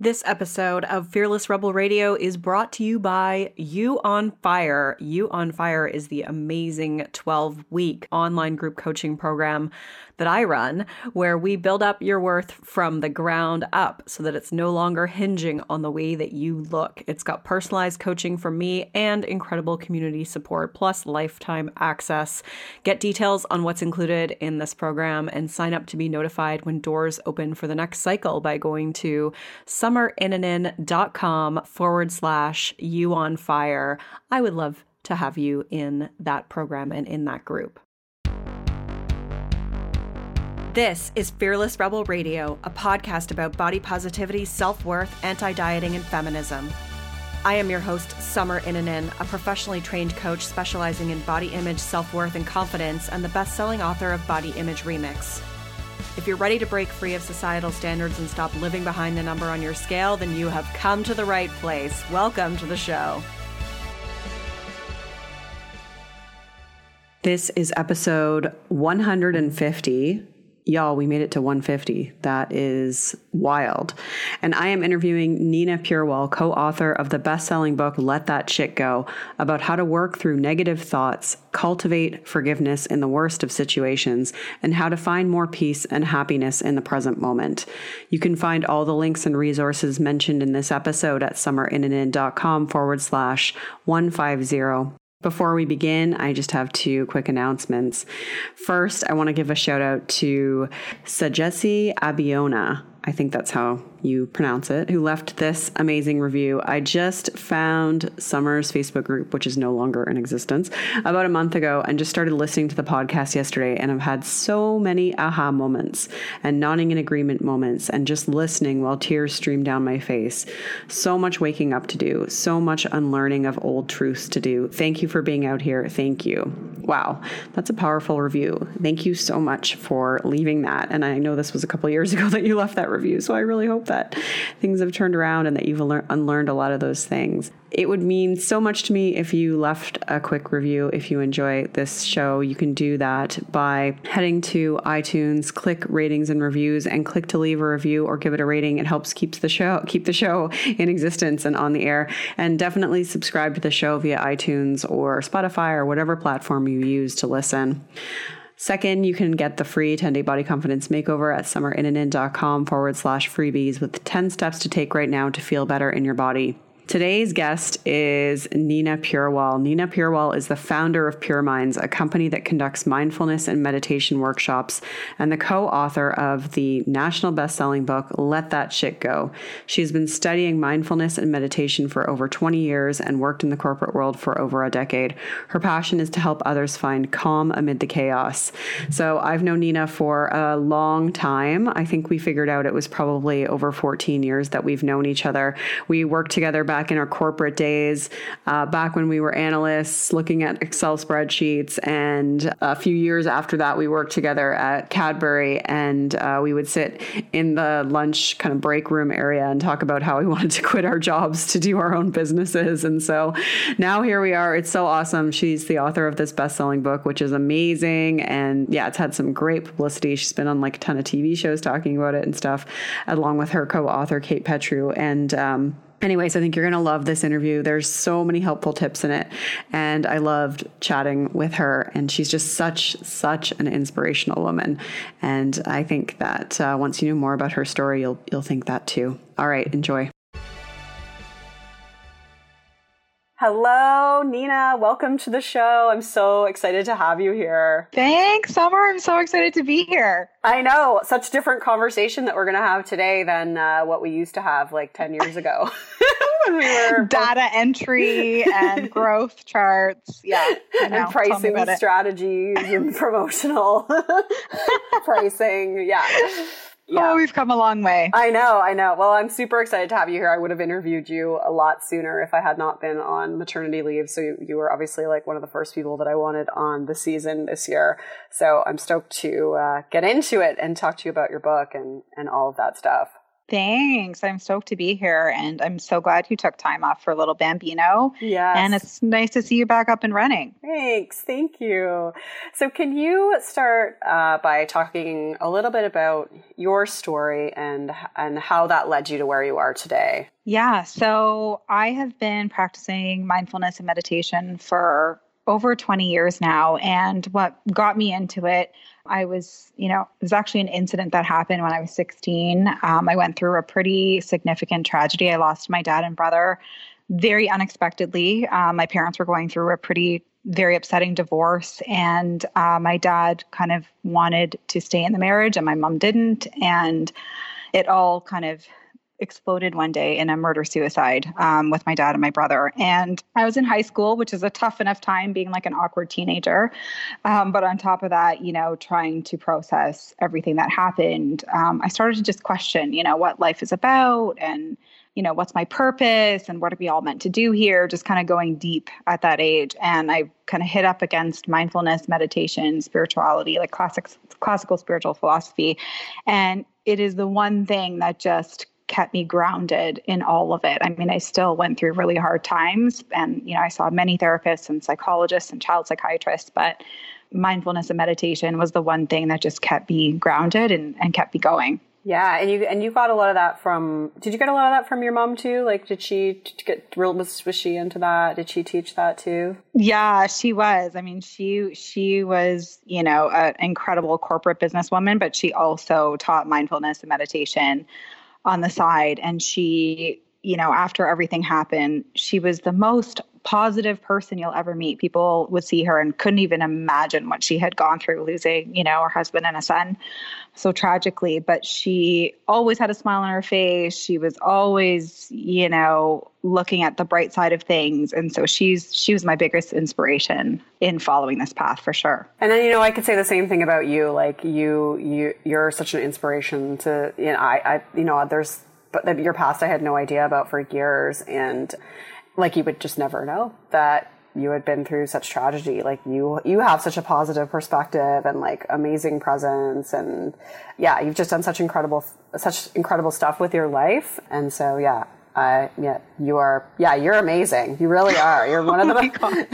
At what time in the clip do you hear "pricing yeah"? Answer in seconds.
265.04-266.04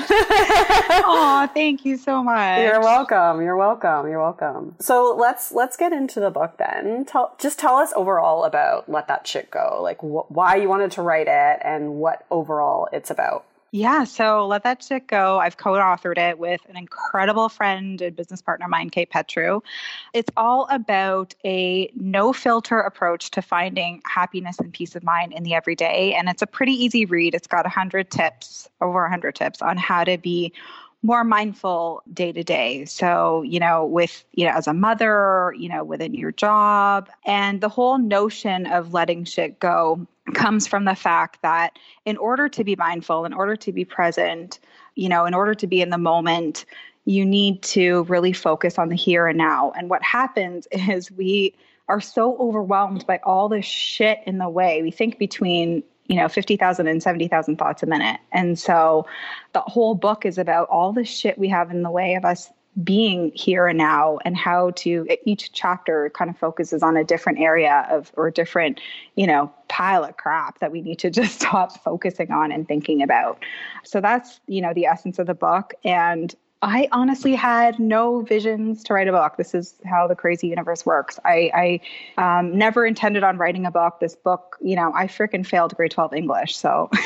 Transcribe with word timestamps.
oh, 1.04 1.50
thank 1.52 1.84
you 1.84 1.98
so 1.98 2.22
much. 2.22 2.60
You're 2.60 2.80
welcome. 2.80 3.42
You're 3.42 3.56
welcome. 3.56 4.08
You're 4.08 4.20
welcome. 4.20 4.76
So 4.80 5.14
let's 5.14 5.52
let's 5.52 5.76
get 5.76 5.92
into 5.92 6.20
the 6.20 6.30
book 6.30 6.56
then. 6.56 7.04
Tell 7.04 7.36
just 7.38 7.58
tell 7.58 7.76
us 7.76 7.92
overall 7.94 8.44
about 8.44 8.88
Let 8.88 9.08
That 9.08 9.26
Shit 9.26 9.50
Go. 9.50 9.80
Like 9.82 9.98
wh- 9.98 10.30
why 10.30 10.56
you 10.56 10.70
wanted 10.70 10.90
to 10.92 11.02
write 11.02 11.26
it 11.28 11.60
and 11.62 11.96
what 11.96 12.24
overall 12.30 12.88
it's 12.90 13.10
about. 13.10 13.44
Yeah, 13.76 14.04
so 14.04 14.46
Let 14.46 14.62
That 14.62 14.84
Shit 14.84 15.08
Go. 15.08 15.40
I've 15.40 15.56
co 15.56 15.72
authored 15.72 16.16
it 16.16 16.38
with 16.38 16.60
an 16.68 16.76
incredible 16.76 17.48
friend 17.48 18.00
and 18.00 18.14
business 18.14 18.40
partner 18.40 18.66
of 18.66 18.70
mine, 18.70 18.88
Kate 18.88 19.10
Petriw. 19.10 19.62
It's 20.12 20.30
all 20.36 20.68
about 20.70 21.34
a 21.44 21.90
no 21.96 22.32
filter 22.32 22.78
approach 22.78 23.32
to 23.32 23.42
finding 23.42 24.00
happiness 24.06 24.60
and 24.60 24.72
peace 24.72 24.94
of 24.94 25.02
mind 25.02 25.32
in 25.32 25.42
the 25.42 25.54
everyday. 25.54 26.14
And 26.14 26.28
it's 26.28 26.40
a 26.40 26.46
pretty 26.46 26.70
easy 26.84 27.04
read. 27.04 27.34
It's 27.34 27.48
got 27.48 27.64
100 27.64 28.12
tips, 28.12 28.68
over 28.80 29.02
100 29.02 29.34
tips 29.34 29.60
on 29.60 29.76
how 29.76 30.04
to 30.04 30.18
be 30.18 30.52
more 31.04 31.22
mindful 31.22 32.02
day 32.14 32.32
to 32.32 32.42
day. 32.42 32.86
So, 32.86 33.42
you 33.42 33.60
know, 33.60 33.84
with, 33.84 34.24
you 34.32 34.46
know, 34.46 34.52
as 34.52 34.66
a 34.66 34.72
mother, 34.72 35.54
you 35.56 35.68
know, 35.68 35.84
within 35.84 36.14
your 36.14 36.32
job, 36.32 37.10
and 37.26 37.60
the 37.60 37.68
whole 37.68 37.98
notion 37.98 38.66
of 38.66 38.94
letting 38.94 39.24
shit 39.24 39.60
go 39.60 40.06
comes 40.32 40.66
from 40.66 40.86
the 40.86 40.94
fact 40.94 41.42
that 41.42 41.78
in 42.06 42.16
order 42.16 42.48
to 42.48 42.64
be 42.64 42.74
mindful, 42.74 43.26
in 43.26 43.34
order 43.34 43.54
to 43.54 43.70
be 43.70 43.84
present, 43.84 44.58
you 44.94 45.10
know, 45.10 45.26
in 45.26 45.34
order 45.34 45.54
to 45.54 45.66
be 45.66 45.82
in 45.82 45.90
the 45.90 45.98
moment, 45.98 46.64
you 47.04 47.26
need 47.26 47.62
to 47.62 48.04
really 48.04 48.32
focus 48.32 48.78
on 48.78 48.88
the 48.88 48.96
here 48.96 49.26
and 49.26 49.36
now. 49.36 49.72
And 49.72 49.90
what 49.90 50.02
happens 50.02 50.66
is 50.72 51.10
we 51.10 51.54
are 51.86 52.00
so 52.00 52.38
overwhelmed 52.38 53.06
by 53.06 53.20
all 53.24 53.50
this 53.50 53.66
shit 53.66 54.20
in 54.24 54.38
the 54.38 54.48
way. 54.48 54.82
We 54.82 54.90
think 54.90 55.18
between 55.18 55.82
you 56.06 56.16
know 56.16 56.28
50,000 56.28 56.86
and 56.86 57.02
70,000 57.02 57.56
thoughts 57.56 57.82
a 57.82 57.86
minute. 57.86 58.20
And 58.32 58.58
so 58.58 59.06
the 59.52 59.60
whole 59.60 59.94
book 59.94 60.24
is 60.26 60.38
about 60.38 60.68
all 60.68 60.92
the 60.92 61.04
shit 61.04 61.38
we 61.38 61.48
have 61.48 61.70
in 61.70 61.82
the 61.82 61.90
way 61.90 62.14
of 62.14 62.24
us 62.24 62.50
being 62.82 63.30
here 63.34 63.68
and 63.68 63.78
now 63.78 64.18
and 64.24 64.36
how 64.36 64.70
to 64.70 65.06
each 65.24 65.52
chapter 65.52 66.10
kind 66.10 66.28
of 66.28 66.36
focuses 66.36 66.82
on 66.82 66.96
a 66.96 67.04
different 67.04 67.38
area 67.38 67.86
of 67.88 68.10
or 68.16 68.32
different 68.32 68.80
you 69.14 69.28
know 69.28 69.52
pile 69.68 70.02
of 70.02 70.16
crap 70.16 70.58
that 70.58 70.72
we 70.72 70.80
need 70.80 70.98
to 70.98 71.08
just 71.20 71.40
stop 71.40 71.72
focusing 71.84 72.32
on 72.32 72.50
and 72.50 72.66
thinking 72.66 73.00
about 73.00 73.44
so 73.84 74.00
that's 74.00 74.40
you 74.48 74.60
know 74.60 74.74
the 74.74 74.86
essence 74.86 75.20
of 75.20 75.28
the 75.28 75.34
book 75.34 75.72
and 75.84 76.34
I 76.64 76.88
honestly 76.92 77.34
had 77.34 77.78
no 77.78 78.22
visions 78.22 78.82
to 78.84 78.94
write 78.94 79.08
a 79.08 79.12
book. 79.12 79.36
This 79.36 79.54
is 79.54 79.74
how 79.84 80.06
the 80.06 80.14
crazy 80.14 80.48
universe 80.48 80.86
works. 80.86 81.18
I, 81.24 81.80
I 82.18 82.38
um, 82.38 82.56
never 82.56 82.86
intended 82.86 83.22
on 83.22 83.36
writing 83.36 83.66
a 83.66 83.70
book. 83.70 84.00
This 84.00 84.16
book, 84.16 84.56
you 84.60 84.76
know, 84.76 84.92
I 84.94 85.06
freaking 85.06 85.46
failed 85.46 85.76
grade 85.76 85.90
12 85.90 86.14
English. 86.14 86.56
So. 86.56 86.90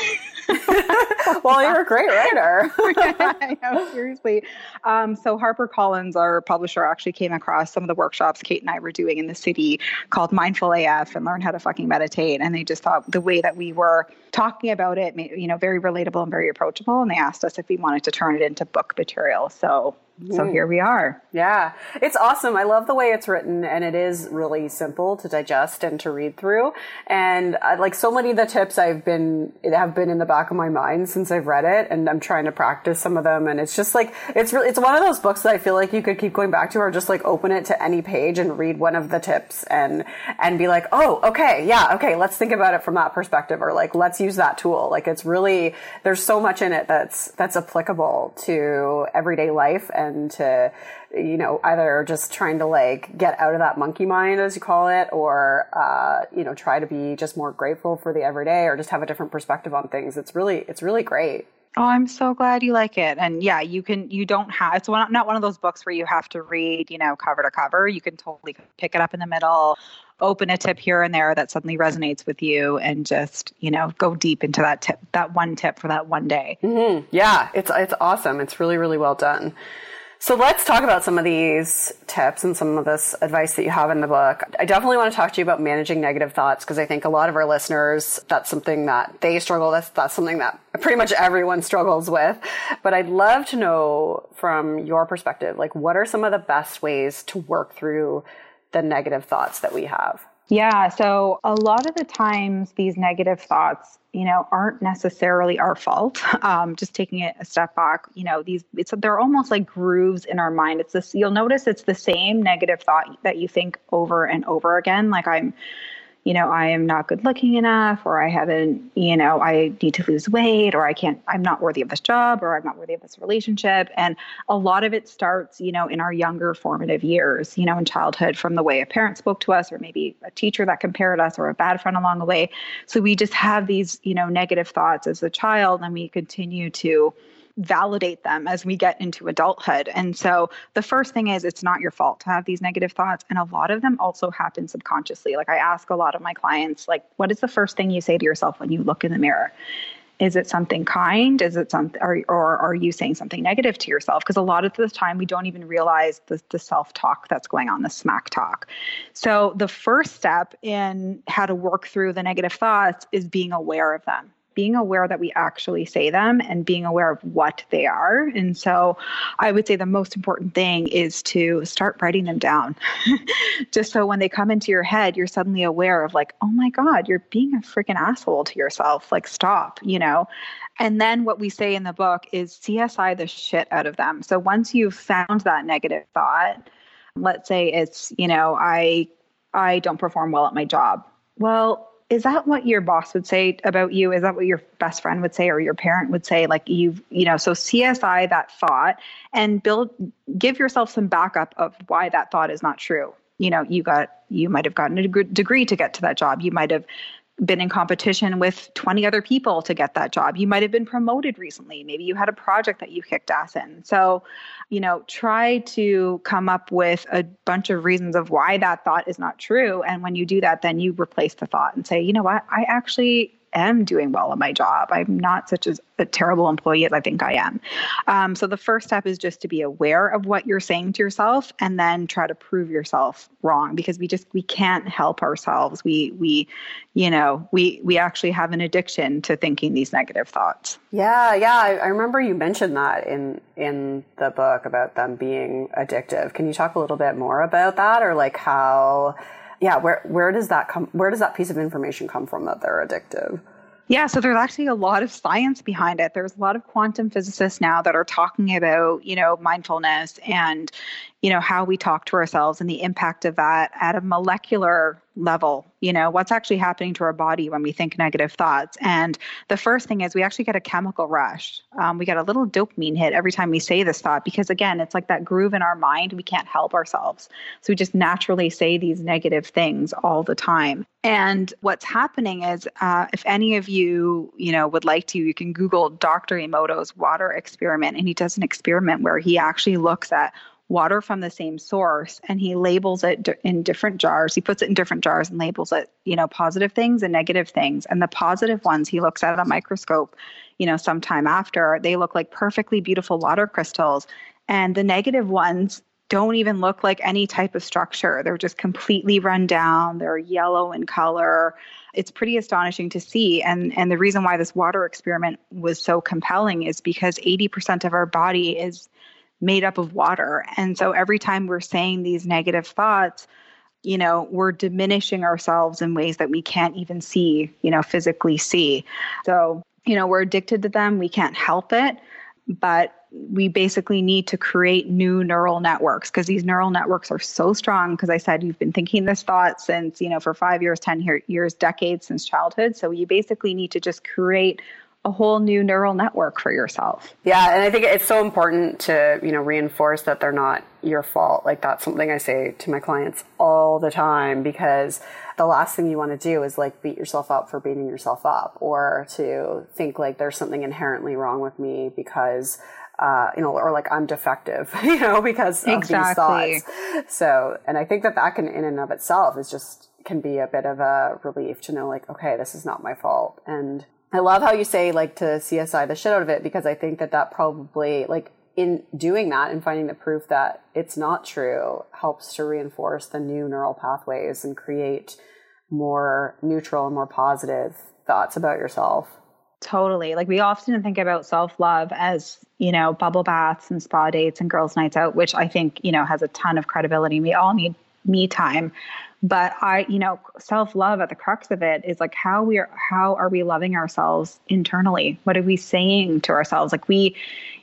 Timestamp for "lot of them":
143.43-143.97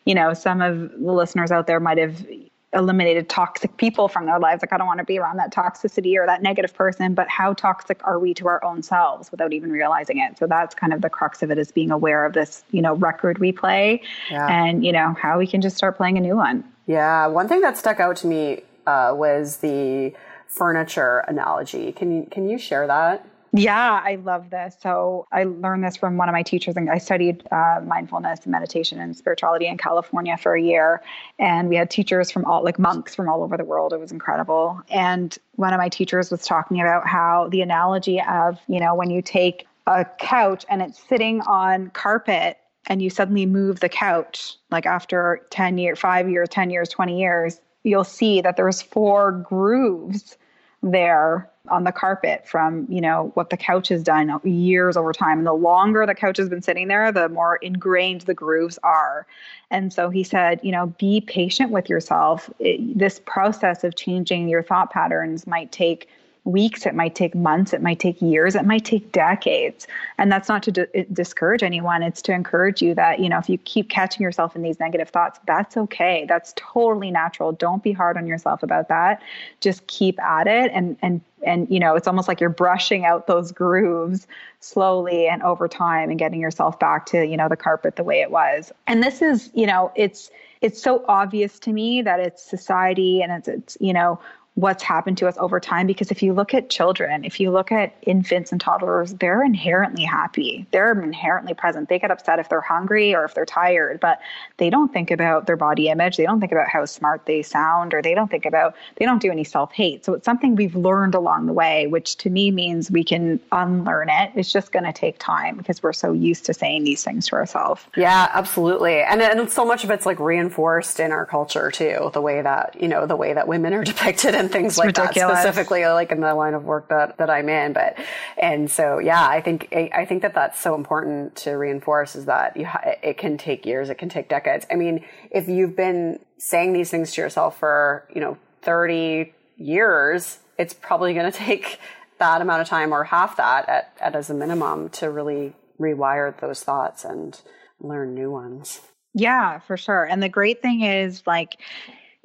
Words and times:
you 0.04 0.14
know, 0.14 0.34
some 0.34 0.60
of 0.60 0.90
the 0.90 1.12
listeners 1.12 1.50
out 1.50 1.66
there 1.66 1.80
might 1.80 1.98
have 1.98 2.26
eliminated 2.72 3.28
toxic 3.28 3.76
people 3.76 4.08
from 4.08 4.26
their 4.26 4.38
lives. 4.38 4.62
Like, 4.62 4.72
I 4.72 4.76
don't 4.76 4.86
want 4.86 4.98
to 4.98 5.04
be 5.04 5.18
around 5.18 5.38
that 5.38 5.52
toxicity 5.52 6.16
or 6.16 6.26
that 6.26 6.42
negative 6.42 6.74
person, 6.74 7.14
but 7.14 7.28
how 7.28 7.54
toxic 7.54 8.00
are 8.04 8.18
we 8.18 8.34
to 8.34 8.48
our 8.48 8.62
own 8.62 8.82
selves 8.82 9.30
without 9.30 9.52
even 9.52 9.70
realizing 9.70 10.18
it? 10.18 10.38
So 10.38 10.46
that's 10.46 10.74
kind 10.74 10.92
of 10.92 11.00
the 11.00 11.08
crux 11.08 11.42
of 11.42 11.50
it 11.50 11.58
is 11.58 11.72
being 11.72 11.90
aware 11.90 12.26
of 12.26 12.34
this, 12.34 12.64
you 12.70 12.82
know, 12.82 12.94
record 12.94 13.38
we 13.38 13.52
play 13.52 14.02
yeah. 14.30 14.46
and, 14.48 14.84
you 14.84 14.92
know, 14.92 15.14
how 15.14 15.38
we 15.38 15.46
can 15.46 15.62
just 15.62 15.76
start 15.76 15.96
playing 15.96 16.18
a 16.18 16.20
new 16.20 16.36
one. 16.36 16.64
Yeah. 16.86 17.26
One 17.26 17.48
thing 17.48 17.62
that 17.62 17.78
stuck 17.78 17.98
out 17.98 18.16
to 18.16 18.26
me 18.26 18.62
uh, 18.86 19.12
was 19.16 19.58
the 19.58 20.14
furniture 20.48 21.24
analogy. 21.28 21.92
Can 21.92 22.10
you 22.12 22.28
can 22.30 22.48
you 22.48 22.58
share 22.58 22.86
that? 22.86 23.26
Yeah, 23.52 24.02
I 24.04 24.16
love 24.16 24.50
this. 24.50 24.76
So 24.82 25.26
I 25.32 25.44
learned 25.44 25.82
this 25.82 25.96
from 25.96 26.18
one 26.18 26.28
of 26.28 26.34
my 26.34 26.42
teachers, 26.42 26.76
and 26.76 26.90
I 26.90 26.98
studied 26.98 27.46
uh, 27.50 27.80
mindfulness 27.84 28.40
and 28.42 28.52
meditation 28.52 29.00
and 29.00 29.16
spirituality 29.16 29.66
in 29.66 29.78
California 29.78 30.36
for 30.36 30.54
a 30.54 30.60
year. 30.60 31.02
And 31.38 31.70
we 31.70 31.76
had 31.76 31.90
teachers 31.90 32.30
from 32.30 32.44
all, 32.44 32.62
like 32.62 32.78
monks 32.78 33.14
from 33.14 33.30
all 33.30 33.42
over 33.42 33.56
the 33.56 33.64
world. 33.64 33.94
It 33.94 34.00
was 34.00 34.12
incredible. 34.12 34.82
And 34.90 35.36
one 35.54 35.72
of 35.72 35.78
my 35.78 35.88
teachers 35.88 36.30
was 36.30 36.44
talking 36.44 36.80
about 36.80 37.06
how 37.06 37.48
the 37.50 37.62
analogy 37.62 38.20
of, 38.20 38.58
you 38.68 38.78
know, 38.78 38.94
when 38.94 39.10
you 39.10 39.22
take 39.22 39.66
a 39.86 40.04
couch 40.18 40.66
and 40.68 40.82
it's 40.82 41.02
sitting 41.08 41.40
on 41.42 41.90
carpet 41.90 42.58
and 42.88 43.00
you 43.00 43.10
suddenly 43.10 43.46
move 43.46 43.80
the 43.80 43.88
couch, 43.88 44.56
like 44.70 44.86
after 44.86 45.46
10 45.50 45.78
years, 45.78 45.98
five 45.98 46.28
years, 46.28 46.48
10 46.50 46.70
years, 46.70 46.88
20 46.88 47.18
years, 47.18 47.60
you'll 47.86 48.04
see 48.04 48.40
that 48.40 48.56
there's 48.56 48.82
four 48.82 49.32
grooves 49.32 50.36
there 50.82 51.48
on 51.68 51.84
the 51.84 51.92
carpet 51.92 52.46
from 52.46 52.86
you 52.88 53.00
know 53.00 53.32
what 53.34 53.50
the 53.50 53.56
couch 53.56 53.88
has 53.88 54.02
done 54.02 54.40
years 54.44 54.96
over 54.96 55.12
time. 55.12 55.38
And 55.38 55.46
the 55.46 55.52
longer 55.52 56.06
the 56.06 56.14
couch 56.14 56.36
has 56.36 56.48
been 56.48 56.62
sitting 56.62 56.88
there 56.88 57.10
the 57.10 57.28
more 57.28 57.56
ingrained 57.56 58.22
the 58.22 58.34
grooves 58.34 58.78
are. 58.82 59.26
And 59.70 59.92
so 59.92 60.10
he 60.10 60.22
said 60.22 60.60
you 60.62 60.72
know 60.72 60.94
be 60.98 61.20
patient 61.20 61.70
with 61.70 61.88
yourself. 61.88 62.50
It, 62.58 62.98
this 62.98 63.20
process 63.24 63.84
of 63.84 63.96
changing 63.96 64.48
your 64.48 64.62
thought 64.62 64.92
patterns 64.92 65.46
might 65.46 65.72
take 65.72 66.08
weeks, 66.46 66.86
it 66.86 66.94
might 66.94 67.14
take 67.14 67.34
months, 67.34 67.72
it 67.72 67.82
might 67.82 67.98
take 67.98 68.22
years, 68.22 68.54
it 68.54 68.64
might 68.64 68.84
take 68.84 69.12
decades. 69.12 69.86
And 70.16 70.30
that's 70.30 70.48
not 70.48 70.62
to 70.64 70.72
d- 70.72 71.06
discourage 71.12 71.62
anyone. 71.62 72.02
It's 72.02 72.22
to 72.22 72.32
encourage 72.32 72.80
you 72.80 72.94
that, 72.94 73.20
you 73.20 73.28
know, 73.28 73.38
if 73.38 73.48
you 73.48 73.58
keep 73.58 73.90
catching 73.90 74.22
yourself 74.22 74.56
in 74.56 74.62
these 74.62 74.80
negative 74.80 75.10
thoughts, 75.10 75.40
that's 75.46 75.76
okay. 75.76 76.24
That's 76.28 76.54
totally 76.56 77.10
natural. 77.10 77.52
Don't 77.52 77.82
be 77.82 77.92
hard 77.92 78.16
on 78.16 78.26
yourself 78.26 78.62
about 78.62 78.88
that. 78.88 79.20
Just 79.60 79.86
keep 79.88 80.20
at 80.20 80.46
it 80.46 80.70
and, 80.72 80.96
and, 81.02 81.20
and 81.42 81.68
you 81.70 81.78
know 81.78 81.94
it's 81.94 82.08
almost 82.08 82.28
like 82.28 82.40
you're 82.40 82.48
brushing 82.50 83.04
out 83.04 83.26
those 83.26 83.52
grooves 83.52 84.26
slowly 84.60 85.28
and 85.28 85.42
over 85.42 85.68
time 85.68 86.08
and 86.10 86.18
getting 86.18 86.40
yourself 86.40 86.78
back 86.78 87.06
to 87.06 87.26
you 87.26 87.36
know 87.36 87.48
the 87.48 87.56
carpet 87.56 87.96
the 87.96 88.04
way 88.04 88.20
it 88.20 88.30
was 88.30 88.72
and 88.86 89.02
this 89.02 89.20
is 89.22 89.50
you 89.54 89.66
know 89.66 89.92
it's 89.94 90.30
it's 90.60 90.82
so 90.82 91.04
obvious 91.08 91.58
to 91.58 91.72
me 91.72 92.02
that 92.02 92.20
it's 92.20 92.42
society 92.42 93.22
and 93.22 93.32
it's 93.32 93.48
it's 93.48 93.76
you 93.80 93.92
know 93.92 94.18
what's 94.56 94.82
happened 94.82 95.18
to 95.18 95.28
us 95.28 95.36
over 95.36 95.60
time 95.60 95.86
because 95.86 96.10
if 96.10 96.22
you 96.22 96.32
look 96.32 96.54
at 96.54 96.70
children 96.70 97.26
if 97.26 97.38
you 97.38 97.50
look 97.50 97.70
at 97.70 97.94
infants 98.02 98.50
and 98.50 98.60
toddlers 98.60 99.12
they're 99.14 99.44
inherently 99.44 100.02
happy. 100.02 100.66
They're 100.70 100.92
inherently 100.92 101.52
present. 101.52 101.90
They 101.90 101.98
get 101.98 102.10
upset 102.10 102.38
if 102.38 102.48
they're 102.48 102.62
hungry 102.62 103.14
or 103.14 103.24
if 103.24 103.34
they're 103.34 103.44
tired 103.44 104.00
but 104.00 104.18
they 104.56 104.70
don't 104.70 104.90
think 104.90 105.10
about 105.10 105.46
their 105.46 105.56
body 105.56 105.88
image. 105.88 106.16
They 106.16 106.24
don't 106.24 106.40
think 106.40 106.52
about 106.52 106.68
how 106.68 106.86
smart 106.86 107.26
they 107.26 107.42
sound 107.42 107.92
or 107.92 108.00
they 108.00 108.14
don't 108.14 108.30
think 108.30 108.46
about 108.46 108.74
they 108.96 109.04
don't 109.04 109.20
do 109.20 109.30
any 109.30 109.44
self-hate. 109.44 110.06
So 110.06 110.14
it's 110.14 110.24
something 110.24 110.56
we've 110.56 110.74
learned 110.74 111.14
along 111.14 111.44
the 111.46 111.52
way 111.52 111.86
which 111.86 112.16
to 112.16 112.30
me 112.30 112.50
means 112.50 112.90
we 112.90 113.04
can 113.04 113.38
unlearn 113.52 114.08
it. 114.08 114.32
It's 114.36 114.50
just 114.50 114.72
going 114.72 114.86
to 114.86 114.92
take 114.92 115.18
time 115.18 115.58
because 115.58 115.82
we're 115.82 115.92
so 115.92 116.14
used 116.14 116.46
to 116.46 116.54
saying 116.54 116.84
these 116.84 117.04
things 117.04 117.26
to 117.26 117.34
ourselves. 117.34 117.84
Yeah 117.94 118.30
absolutely. 118.32 119.02
And, 119.02 119.20
and 119.20 119.50
so 119.50 119.66
much 119.66 119.84
of 119.84 119.90
it's 119.90 120.06
like 120.06 120.18
reinforced 120.18 120.98
in 120.98 121.12
our 121.12 121.26
culture 121.26 121.70
too 121.70 122.10
the 122.14 122.22
way 122.22 122.40
that 122.40 122.80
you 122.80 122.88
know 122.88 123.04
the 123.04 123.16
way 123.16 123.34
that 123.34 123.46
women 123.46 123.74
are 123.74 123.84
depicted 123.92 124.34
in 124.34 124.45
and 124.46 124.52
things 124.52 124.72
it's 124.72 124.78
like 124.78 124.86
ridiculous. 124.86 125.34
that 125.34 125.42
specifically 125.42 125.84
like 125.86 126.10
in 126.10 126.20
the 126.20 126.34
line 126.34 126.54
of 126.54 126.64
work 126.64 126.88
that, 126.88 127.18
that 127.18 127.30
I'm 127.30 127.48
in. 127.48 127.72
But, 127.72 127.96
and 128.38 128.70
so, 128.70 128.98
yeah, 128.98 129.26
I 129.26 129.40
think, 129.40 129.68
I 129.72 130.04
think 130.04 130.22
that 130.22 130.34
that's 130.34 130.60
so 130.60 130.74
important 130.74 131.36
to 131.36 131.52
reinforce 131.52 132.16
is 132.16 132.24
that 132.26 132.56
you, 132.56 132.68
it 133.02 133.18
can 133.18 133.38
take 133.38 133.66
years, 133.66 133.90
it 133.90 133.96
can 133.96 134.08
take 134.08 134.28
decades. 134.28 134.66
I 134.70 134.74
mean, 134.74 135.04
if 135.30 135.48
you've 135.48 135.76
been 135.76 136.20
saying 136.38 136.72
these 136.72 136.90
things 136.90 137.12
to 137.12 137.20
yourself 137.20 137.58
for, 137.58 138.08
you 138.14 138.20
know, 138.20 138.38
30 138.62 139.32
years, 139.56 140.38
it's 140.58 140.74
probably 140.74 141.14
going 141.14 141.30
to 141.30 141.38
take 141.38 141.78
that 142.18 142.40
amount 142.40 142.62
of 142.62 142.68
time 142.68 142.92
or 142.92 143.04
half 143.04 143.36
that 143.36 143.68
at, 143.68 143.92
at 144.00 144.14
as 144.16 144.30
a 144.30 144.34
minimum 144.34 144.88
to 144.88 145.10
really 145.10 145.54
rewire 145.78 146.38
those 146.40 146.62
thoughts 146.62 147.04
and 147.04 147.40
learn 147.80 148.14
new 148.14 148.30
ones. 148.30 148.80
Yeah, 149.14 149.60
for 149.60 149.76
sure. 149.76 150.04
And 150.04 150.22
the 150.22 150.28
great 150.28 150.62
thing 150.62 150.82
is 150.82 151.22
like 151.26 151.58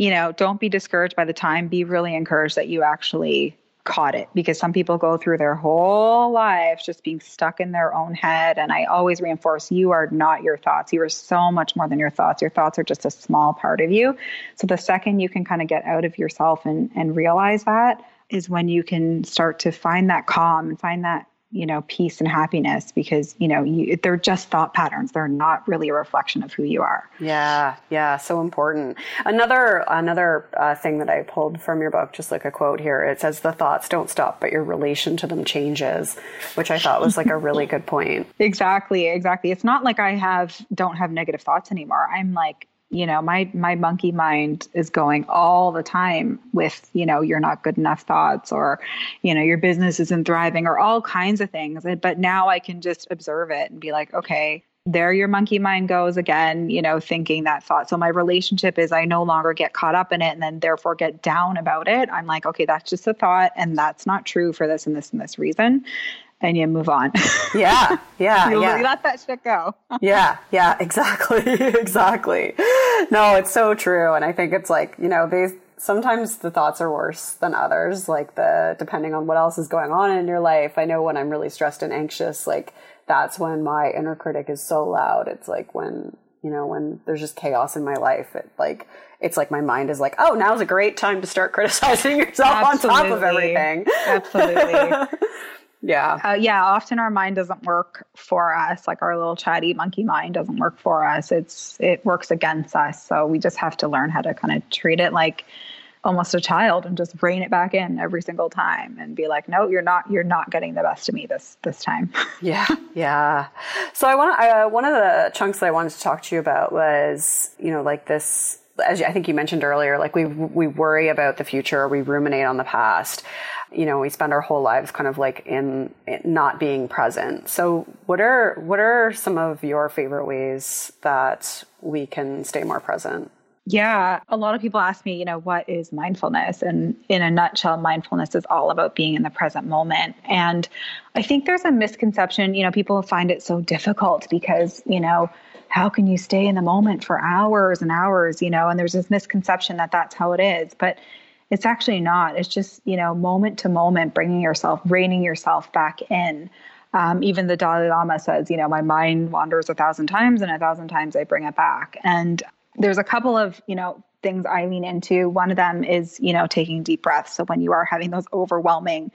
you 0.02 0.10
know, 0.10 0.32
don't 0.32 0.60
be 0.60 0.68
discouraged 0.68 1.16
by 1.16 1.26
the 1.26 1.34
time. 1.34 1.68
Be 1.68 1.84
really 1.84 2.16
encouraged 2.16 2.56
that 2.56 2.68
you 2.68 2.82
actually 2.82 3.56
caught 3.84 4.16
it 4.16 4.28
because 4.34 4.58
some 4.58 4.74
people 4.74 4.98
go 4.98 5.16
through 5.16 5.38
their 5.38 5.54
whole 5.54 6.32
lives 6.32 6.84
just 6.84 7.04
being 7.04 7.20
stuck 7.20 7.60
in 7.60 7.72
their 7.72 7.94
own 7.94 8.16
head. 8.16 8.58
And 8.58 8.72
I 8.72 8.86
always 8.86 9.22
reinforce 9.22 9.72
you 9.72 9.92
are 9.92 10.08
not 10.08 10.42
your 10.42 10.58
thoughts. 10.58 10.92
You 10.92 11.04
are 11.04 11.10
so 11.10 11.52
much 11.52 11.76
more 11.76 11.88
than 11.88 12.00
your 12.00 12.10
thoughts. 12.10 12.42
Your 12.42 12.50
thoughts 12.50 12.80
are 12.80 12.84
just 12.84 13.06
a 13.06 13.12
small 13.12 13.54
part 13.54 13.80
of 13.80 13.92
you. 13.92 14.18
So 14.56 14.66
the 14.66 14.76
second 14.76 15.20
you 15.20 15.30
can 15.30 15.46
kind 15.46 15.62
of 15.62 15.68
get 15.68 15.86
out 15.86 16.04
of 16.04 16.18
yourself 16.18 16.66
and, 16.66 16.90
and 16.96 17.16
realize 17.16 17.66
that 17.66 18.04
is 18.32 18.50
when 18.50 18.70
you 18.70 18.82
can 18.82 19.24
start 19.24 19.60
to 19.60 19.72
find 19.72 20.10
that 20.10 20.26
calm 20.26 20.70
and 20.70 20.80
find 20.80 21.06
that 21.06 21.28
you 21.52 21.66
know 21.66 21.84
peace 21.88 22.20
and 22.20 22.28
happiness 22.28 22.92
because 22.92 23.36
you 23.38 23.48
know 23.48 23.64
you, 23.64 23.98
they're 24.02 24.18
just 24.18 24.50
thought 24.50 24.74
patterns. 24.74 25.12
They're 25.12 25.28
not 25.28 25.68
really 25.68 25.90
a 25.90 25.94
reflection 25.94 26.44
of 26.44 26.54
who 26.54 26.64
you 26.64 26.82
are. 26.82 27.10
Yeah 27.20 27.76
yeah 27.90 28.18
so 28.18 28.42
important. 28.42 28.98
Another 29.26 29.84
another 29.88 30.48
uh, 30.58 30.76
thing 30.76 31.00
that 31.00 31.10
i 31.10 31.24
pulled 31.24 31.62
from 31.62 31.82
your 31.82 31.92
book 31.92 32.14
just 32.14 32.32
like 32.32 32.46
a 32.46 32.52
quote 32.52 32.80
here 32.80 33.04
it 33.04 33.20
says 33.20 33.42
the 33.42 33.52
thoughts 33.52 33.90
don't 33.90 34.10
stop 34.10 34.40
but 34.40 34.52
your 34.52 34.64
relation 34.64 35.18
to 35.18 35.28
them 35.28 35.44
changes 35.44 36.16
which 36.56 36.72
i 36.72 36.80
thought 36.80 37.02
was 37.02 37.18
like 37.18 37.28
a 37.28 37.38
really 37.38 37.66
good 37.66 37.86
point. 37.86 38.28
Exactly 38.40 39.08
exactly. 39.08 39.52
It's 39.52 39.64
not 39.64 39.84
like 39.84 40.00
i 40.00 40.16
have 40.16 40.60
don't 40.74 40.96
have 40.98 41.12
negative 41.12 41.42
thoughts 41.42 41.72
anymore. 41.72 42.08
I'm 42.12 42.34
like 42.34 42.68
you 42.92 43.06
know 43.06 43.22
my 43.22 43.50
my 43.54 43.74
monkey 43.74 44.12
mind 44.12 44.68
is 44.74 44.90
going 44.90 45.26
all 45.30 45.72
the 45.72 45.82
time 45.82 46.40
with 46.54 46.90
you 46.94 47.06
know 47.06 47.22
you're 47.22 47.40
not 47.40 47.64
good 47.64 47.78
enough 47.78 48.02
thoughts 48.02 48.52
or 48.52 48.80
you 49.22 49.34
know 49.34 49.42
your 49.42 49.58
business 49.58 50.00
isn't 50.00 50.26
thriving 50.26 50.68
or 50.68 50.78
all 50.78 51.02
kinds 51.02 51.42
of 51.42 51.50
things. 51.50 51.86
But 52.02 52.20
now 52.20 52.50
i 52.50 52.60
can 52.60 52.82
just 52.82 53.08
observe 53.10 53.50
it 53.50 53.72
and 53.72 53.80
be 53.80 53.92
like 53.92 54.14
okay 54.14 54.64
there 54.86 55.14
your 55.14 55.28
monkey 55.28 55.60
mind 55.60 55.88
goes 55.88 56.18
again 56.18 56.70
you 56.70 56.82
know 56.82 57.00
thinking 57.00 57.46
that 57.46 57.64
thought. 57.64 57.88
So 57.90 57.96
my 57.98 58.10
relationship 58.10 58.78
is 58.78 58.92
i 58.92 59.06
no 59.06 59.24
longer 59.24 59.54
get 59.54 59.74
caught 59.74 59.96
up 59.96 60.12
in 60.12 60.22
it 60.22 60.34
and 60.34 60.42
then 60.42 60.60
therefore 60.60 60.96
get 60.96 61.22
down 61.22 61.56
about 61.58 61.88
it. 61.88 62.10
I'm 62.12 62.26
like 62.26 62.46
okay 62.46 62.66
that's 62.66 62.90
just 62.90 63.08
a 63.08 63.14
thought 63.14 63.54
and 63.56 63.78
that's 63.78 64.06
not 64.06 64.26
true 64.26 64.52
for 64.52 64.68
this 64.68 64.86
and 64.86 64.96
this 64.96 65.12
and 65.12 65.22
this 65.22 65.40
reason 65.40 65.86
and 66.42 66.58
you 66.58 66.68
move 66.68 66.90
on. 66.90 67.12
Yeah, 67.54 67.98
yeah, 68.18 68.50
you 68.50 68.62
yeah. 68.62 68.78
let 68.78 69.04
that 69.04 69.20
shit 69.20 69.44
go. 69.44 69.76
yeah, 70.02 70.38
yeah, 70.52 70.78
exactly, 70.80 71.44
exactly. 71.52 72.54
No, 73.12 73.36
it's 73.36 73.52
so 73.52 73.74
true, 73.74 74.14
and 74.14 74.24
I 74.24 74.32
think 74.32 74.54
it's 74.54 74.70
like 74.70 74.96
you 74.98 75.10
know 75.10 75.28
these 75.28 75.52
sometimes 75.78 76.38
the 76.38 76.50
thoughts 76.50 76.80
are 76.80 76.90
worse 76.90 77.34
than 77.34 77.54
others, 77.54 78.08
like 78.08 78.36
the 78.36 78.78
depending 78.80 79.14
on 79.14 79.28
what 79.28 79.36
else 79.36 79.58
is 79.58 79.68
going 79.68 79.92
on 79.92 80.18
in 80.18 80.30
your 80.30 80.40
life. 80.40 80.78
I 80.78 80.86
know 80.86 81.04
when 81.04 81.18
I'm 81.18 81.30
really 81.30 81.50
stressed 81.50 81.84
and 81.84 81.92
anxious, 81.92 82.48
like 82.48 82.74
that's 83.06 83.38
when 83.38 83.64
my 83.64 83.92
inner 83.92 84.16
critic 84.16 84.50
is 84.50 84.64
so 84.64 84.88
loud. 84.88 85.28
It's 85.28 85.50
like 85.50 85.76
when 85.76 86.16
you 86.42 86.52
know 86.52 86.66
when 86.68 87.02
there's 87.06 87.20
just 87.20 87.36
chaos 87.36 87.76
in 87.76 87.84
my 87.84 87.96
life 87.96 88.36
it 88.36 88.50
like 88.58 88.88
it's 89.20 89.38
like 89.38 89.52
my 89.52 89.62
mind 89.62 89.90
is 89.92 90.00
like 90.00 90.16
oh 90.18 90.34
now's 90.34 90.60
a 90.60 90.66
great 90.66 90.98
time 90.98 91.22
to 91.22 91.28
start 91.28 91.52
criticizing 91.54 92.18
yourself 92.18 92.50
Absolutely. 92.50 92.90
on 92.90 93.06
top 93.06 93.18
of 93.18 93.24
everything 93.24 93.86
Absolutely. 94.08 95.20
Yeah. 95.82 96.20
Uh, 96.24 96.34
yeah 96.34 96.64
often 96.64 97.00
our 97.00 97.10
mind 97.10 97.36
doesn't 97.36 97.64
work 97.64 98.08
for 98.16 98.56
us. 98.56 98.88
Like 98.88 99.02
our 99.02 99.18
little 99.18 99.36
chatty 99.36 99.74
monkey 99.74 100.04
mind 100.04 100.36
doesn't 100.36 100.58
work 100.58 100.80
for 100.80 101.06
us. 101.06 101.32
It's 101.32 101.78
it 101.80 102.06
works 102.06 102.32
against 102.32 102.76
us. 102.76 103.04
So 103.04 103.26
we 103.26 103.40
just 103.40 103.58
have 103.58 103.78
to 103.78 103.88
learn 103.88 104.10
how 104.10 104.22
to 104.22 104.34
kind 104.34 104.56
of 104.56 104.70
treat 104.70 105.00
it 105.00 105.14
like 105.14 105.46
almost 106.04 106.34
a 106.34 106.42
child 106.42 106.86
and 106.86 106.98
just 106.98 107.14
rein 107.22 107.44
it 107.44 107.52
back 107.52 107.76
in 107.76 108.00
every 108.00 108.24
single 108.24 108.50
time 108.50 108.98
and 109.00 109.16
be 109.16 109.28
like 109.28 109.48
no 109.48 109.68
you're 109.68 109.84
not 109.84 110.10
you're 110.10 110.24
not 110.24 110.50
getting 110.50 110.74
the 110.74 110.82
best 110.82 111.08
of 111.10 111.16
me 111.16 111.26
this 111.26 111.58
this 111.64 111.84
time. 111.84 112.12
Yeah 112.42 112.66
yeah. 112.96 113.48
So 113.94 114.08
i 114.08 114.16
want 114.16 114.40
uh, 114.40 114.68
one 114.68 114.86
of 114.86 114.94
the 114.94 115.32
chunks 115.36 115.60
that 115.60 115.68
i 115.68 115.72
wanted 115.72 115.92
to 115.92 116.00
talk 116.00 116.24
to 116.24 116.36
you 116.36 116.42
about 116.42 116.72
was 116.72 117.52
you 117.60 117.70
know 117.72 117.84
like 117.84 118.08
this 118.08 118.61
as 118.86 119.02
I 119.02 119.12
think 119.12 119.28
you 119.28 119.34
mentioned 119.34 119.64
earlier, 119.64 119.98
like 119.98 120.16
we 120.16 120.26
we 120.26 120.68
worry 120.68 121.08
about 121.10 121.38
the 121.38 121.44
future, 121.44 121.88
we 121.88 122.02
ruminate 122.02 122.46
on 122.46 122.58
the 122.58 122.64
past. 122.64 123.24
You 123.72 123.86
know, 123.86 124.00
we 124.00 124.10
spend 124.10 124.34
our 124.34 124.42
whole 124.42 124.62
lives 124.62 124.92
kind 124.92 125.08
of 125.08 125.18
like 125.18 125.46
in, 125.46 125.94
in, 126.06 126.22
not 126.26 126.60
being 126.60 126.90
present. 126.90 127.48
So, 127.48 127.88
what 128.06 128.20
are 128.20 128.56
what 128.60 128.80
are 128.80 129.14
some 129.14 129.38
of 129.38 129.64
your 129.64 129.88
favorite 129.90 130.26
ways 130.26 130.92
that 131.02 131.64
we 131.82 132.06
can 132.06 132.44
stay 132.44 132.64
more 132.64 132.80
present? 132.80 133.32
Yeah, 133.66 134.22
a 134.28 134.38
lot 134.38 134.56
of 134.56 134.62
people 134.62 134.80
ask 134.80 135.06
me, 135.06 135.16
you 135.16 135.24
know, 135.24 135.38
what 135.38 135.70
is 135.70 135.94
mindfulness? 135.94 136.64
And 136.64 136.96
in 137.10 137.22
a 137.22 137.30
nutshell, 137.30 137.78
mindfulness 137.78 138.34
is 138.34 138.44
all 138.50 138.72
about 138.72 138.96
being 138.96 139.14
in 139.14 139.22
the 139.22 139.30
present 139.30 139.68
moment. 139.68 140.16
And 140.28 140.68
I 141.14 141.22
think 141.22 141.46
there's 141.46 141.64
a 141.64 141.72
misconception, 141.72 142.56
you 142.56 142.64
know, 142.64 142.72
people 142.72 143.02
find 143.04 143.30
it 143.30 143.44
so 143.44 143.62
difficult 143.62 144.28
because, 144.32 144.82
you 144.88 145.00
know, 145.00 145.30
how 145.72 145.88
can 145.88 146.06
you 146.06 146.18
stay 146.18 146.46
in 146.46 146.56
the 146.56 146.62
moment 146.62 147.02
for 147.02 147.18
hours 147.20 147.82
and 147.82 147.92
hours, 147.92 148.42
you 148.42 148.50
know, 148.50 148.68
and 148.68 148.78
there's 148.78 148.92
this 148.92 149.10
misconception 149.10 149.78
that 149.78 149.90
that's 149.90 150.14
how 150.14 150.34
it 150.34 150.42
is. 150.42 150.74
But 150.74 150.98
it's 151.50 151.66
actually 151.66 152.02
not. 152.02 152.38
It's 152.38 152.50
just, 152.50 152.82
you 152.84 152.98
know, 152.98 153.16
moment 153.16 153.58
to 153.60 153.70
moment, 153.70 154.14
bringing 154.14 154.42
yourself, 154.42 154.82
reining 154.86 155.24
yourself 155.24 155.72
back 155.72 156.02
in. 156.12 156.50
Um, 156.94 157.24
even 157.24 157.48
the 157.48 157.56
Dalai 157.56 157.88
Lama 157.88 158.20
says, 158.20 158.52
you 158.52 158.58
know, 158.58 158.68
my 158.68 158.82
mind 158.82 159.32
wanders 159.32 159.70
a 159.70 159.74
thousand 159.74 160.08
times 160.08 160.42
and 160.42 160.52
a 160.52 160.60
thousand 160.60 160.90
times 160.90 161.16
I 161.16 161.24
bring 161.24 161.46
it 161.46 161.56
back. 161.56 161.98
And 162.04 162.44
there's 162.76 162.98
a 162.98 163.04
couple 163.04 163.38
of, 163.38 163.62
you 163.66 163.76
know, 163.76 164.04
things 164.22 164.46
I 164.46 164.66
lean 164.66 164.84
into. 164.84 165.30
One 165.30 165.52
of 165.52 165.58
them 165.58 165.86
is, 165.86 166.20
you 166.20 166.34
know, 166.34 166.48
taking 166.48 166.84
deep 166.84 167.02
breaths. 167.02 167.34
So 167.34 167.46
when 167.46 167.62
you 167.62 167.72
are 167.72 167.86
having 167.86 168.12
those 168.12 168.26
overwhelming 168.34 169.10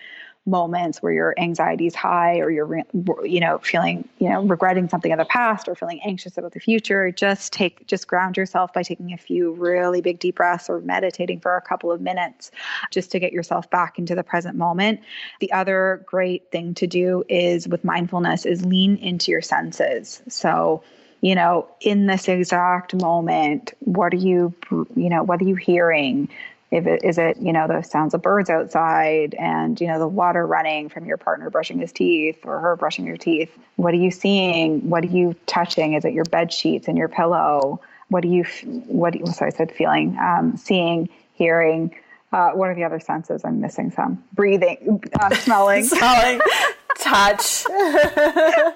moments 0.46 1.02
where 1.02 1.12
your 1.12 1.34
anxiety 1.38 1.86
is 1.86 1.94
high 1.94 2.38
or 2.38 2.50
you're 2.50 2.82
you 3.24 3.40
know 3.40 3.58
feeling 3.58 4.08
you 4.18 4.28
know 4.28 4.42
regretting 4.42 4.88
something 4.88 5.10
in 5.10 5.18
the 5.18 5.24
past 5.24 5.66
or 5.66 5.74
feeling 5.74 6.00
anxious 6.04 6.38
about 6.38 6.52
the 6.52 6.60
future 6.60 7.10
just 7.10 7.52
take 7.52 7.86
just 7.86 8.06
ground 8.06 8.36
yourself 8.36 8.72
by 8.72 8.82
taking 8.82 9.12
a 9.12 9.16
few 9.16 9.52
really 9.54 10.00
big 10.00 10.18
deep 10.20 10.36
breaths 10.36 10.70
or 10.70 10.80
meditating 10.80 11.40
for 11.40 11.56
a 11.56 11.60
couple 11.60 11.90
of 11.90 12.00
minutes 12.00 12.52
just 12.90 13.10
to 13.10 13.18
get 13.18 13.32
yourself 13.32 13.68
back 13.70 13.98
into 13.98 14.14
the 14.14 14.22
present 14.22 14.56
moment 14.56 15.00
the 15.40 15.50
other 15.52 16.04
great 16.06 16.50
thing 16.52 16.72
to 16.74 16.86
do 16.86 17.24
is 17.28 17.66
with 17.66 17.84
mindfulness 17.84 18.46
is 18.46 18.64
lean 18.64 18.96
into 18.98 19.30
your 19.30 19.42
senses 19.42 20.22
so 20.28 20.82
you 21.22 21.34
know, 21.34 21.66
in 21.80 22.06
this 22.06 22.28
exact 22.28 22.94
moment, 22.94 23.72
what 23.80 24.12
are 24.12 24.18
you, 24.18 24.54
you 24.70 25.08
know, 25.08 25.22
what 25.22 25.40
are 25.40 25.44
you 25.44 25.54
hearing? 25.54 26.28
If 26.70 26.86
it 26.86 27.04
is 27.04 27.16
it, 27.18 27.36
you 27.38 27.52
know, 27.52 27.68
the 27.68 27.82
sounds 27.82 28.12
of 28.14 28.22
birds 28.22 28.50
outside 28.50 29.34
and, 29.34 29.80
you 29.80 29.86
know, 29.86 29.98
the 29.98 30.08
water 30.08 30.44
running 30.46 30.88
from 30.88 31.04
your 31.06 31.16
partner 31.16 31.48
brushing 31.48 31.78
his 31.78 31.92
teeth 31.92 32.38
or 32.44 32.58
her 32.58 32.76
brushing 32.76 33.06
your 33.06 33.16
teeth. 33.16 33.56
What 33.76 33.94
are 33.94 33.98
you 33.98 34.10
seeing? 34.10 34.90
What 34.90 35.04
are 35.04 35.08
you 35.08 35.36
touching? 35.46 35.94
Is 35.94 36.04
it 36.04 36.12
your 36.12 36.24
bed 36.24 36.52
sheets 36.52 36.88
and 36.88 36.98
your 36.98 37.08
pillow? 37.08 37.80
What 38.08 38.22
do 38.22 38.28
you, 38.28 38.44
what 38.64 39.12
do 39.12 39.20
you, 39.20 39.26
sorry, 39.26 39.52
I 39.52 39.56
said 39.56 39.72
feeling, 39.72 40.16
um, 40.18 40.56
seeing, 40.56 41.08
hearing, 41.34 41.94
uh, 42.32 42.50
what 42.50 42.68
are 42.68 42.74
the 42.74 42.84
other 42.84 43.00
senses? 43.00 43.44
I'm 43.44 43.60
missing 43.60 43.90
some. 43.90 44.22
Breathing, 44.32 45.02
uh, 45.18 45.34
smelling, 45.36 45.84
smelling, 45.84 46.40
touch. 46.98 47.64
oh 47.70 48.74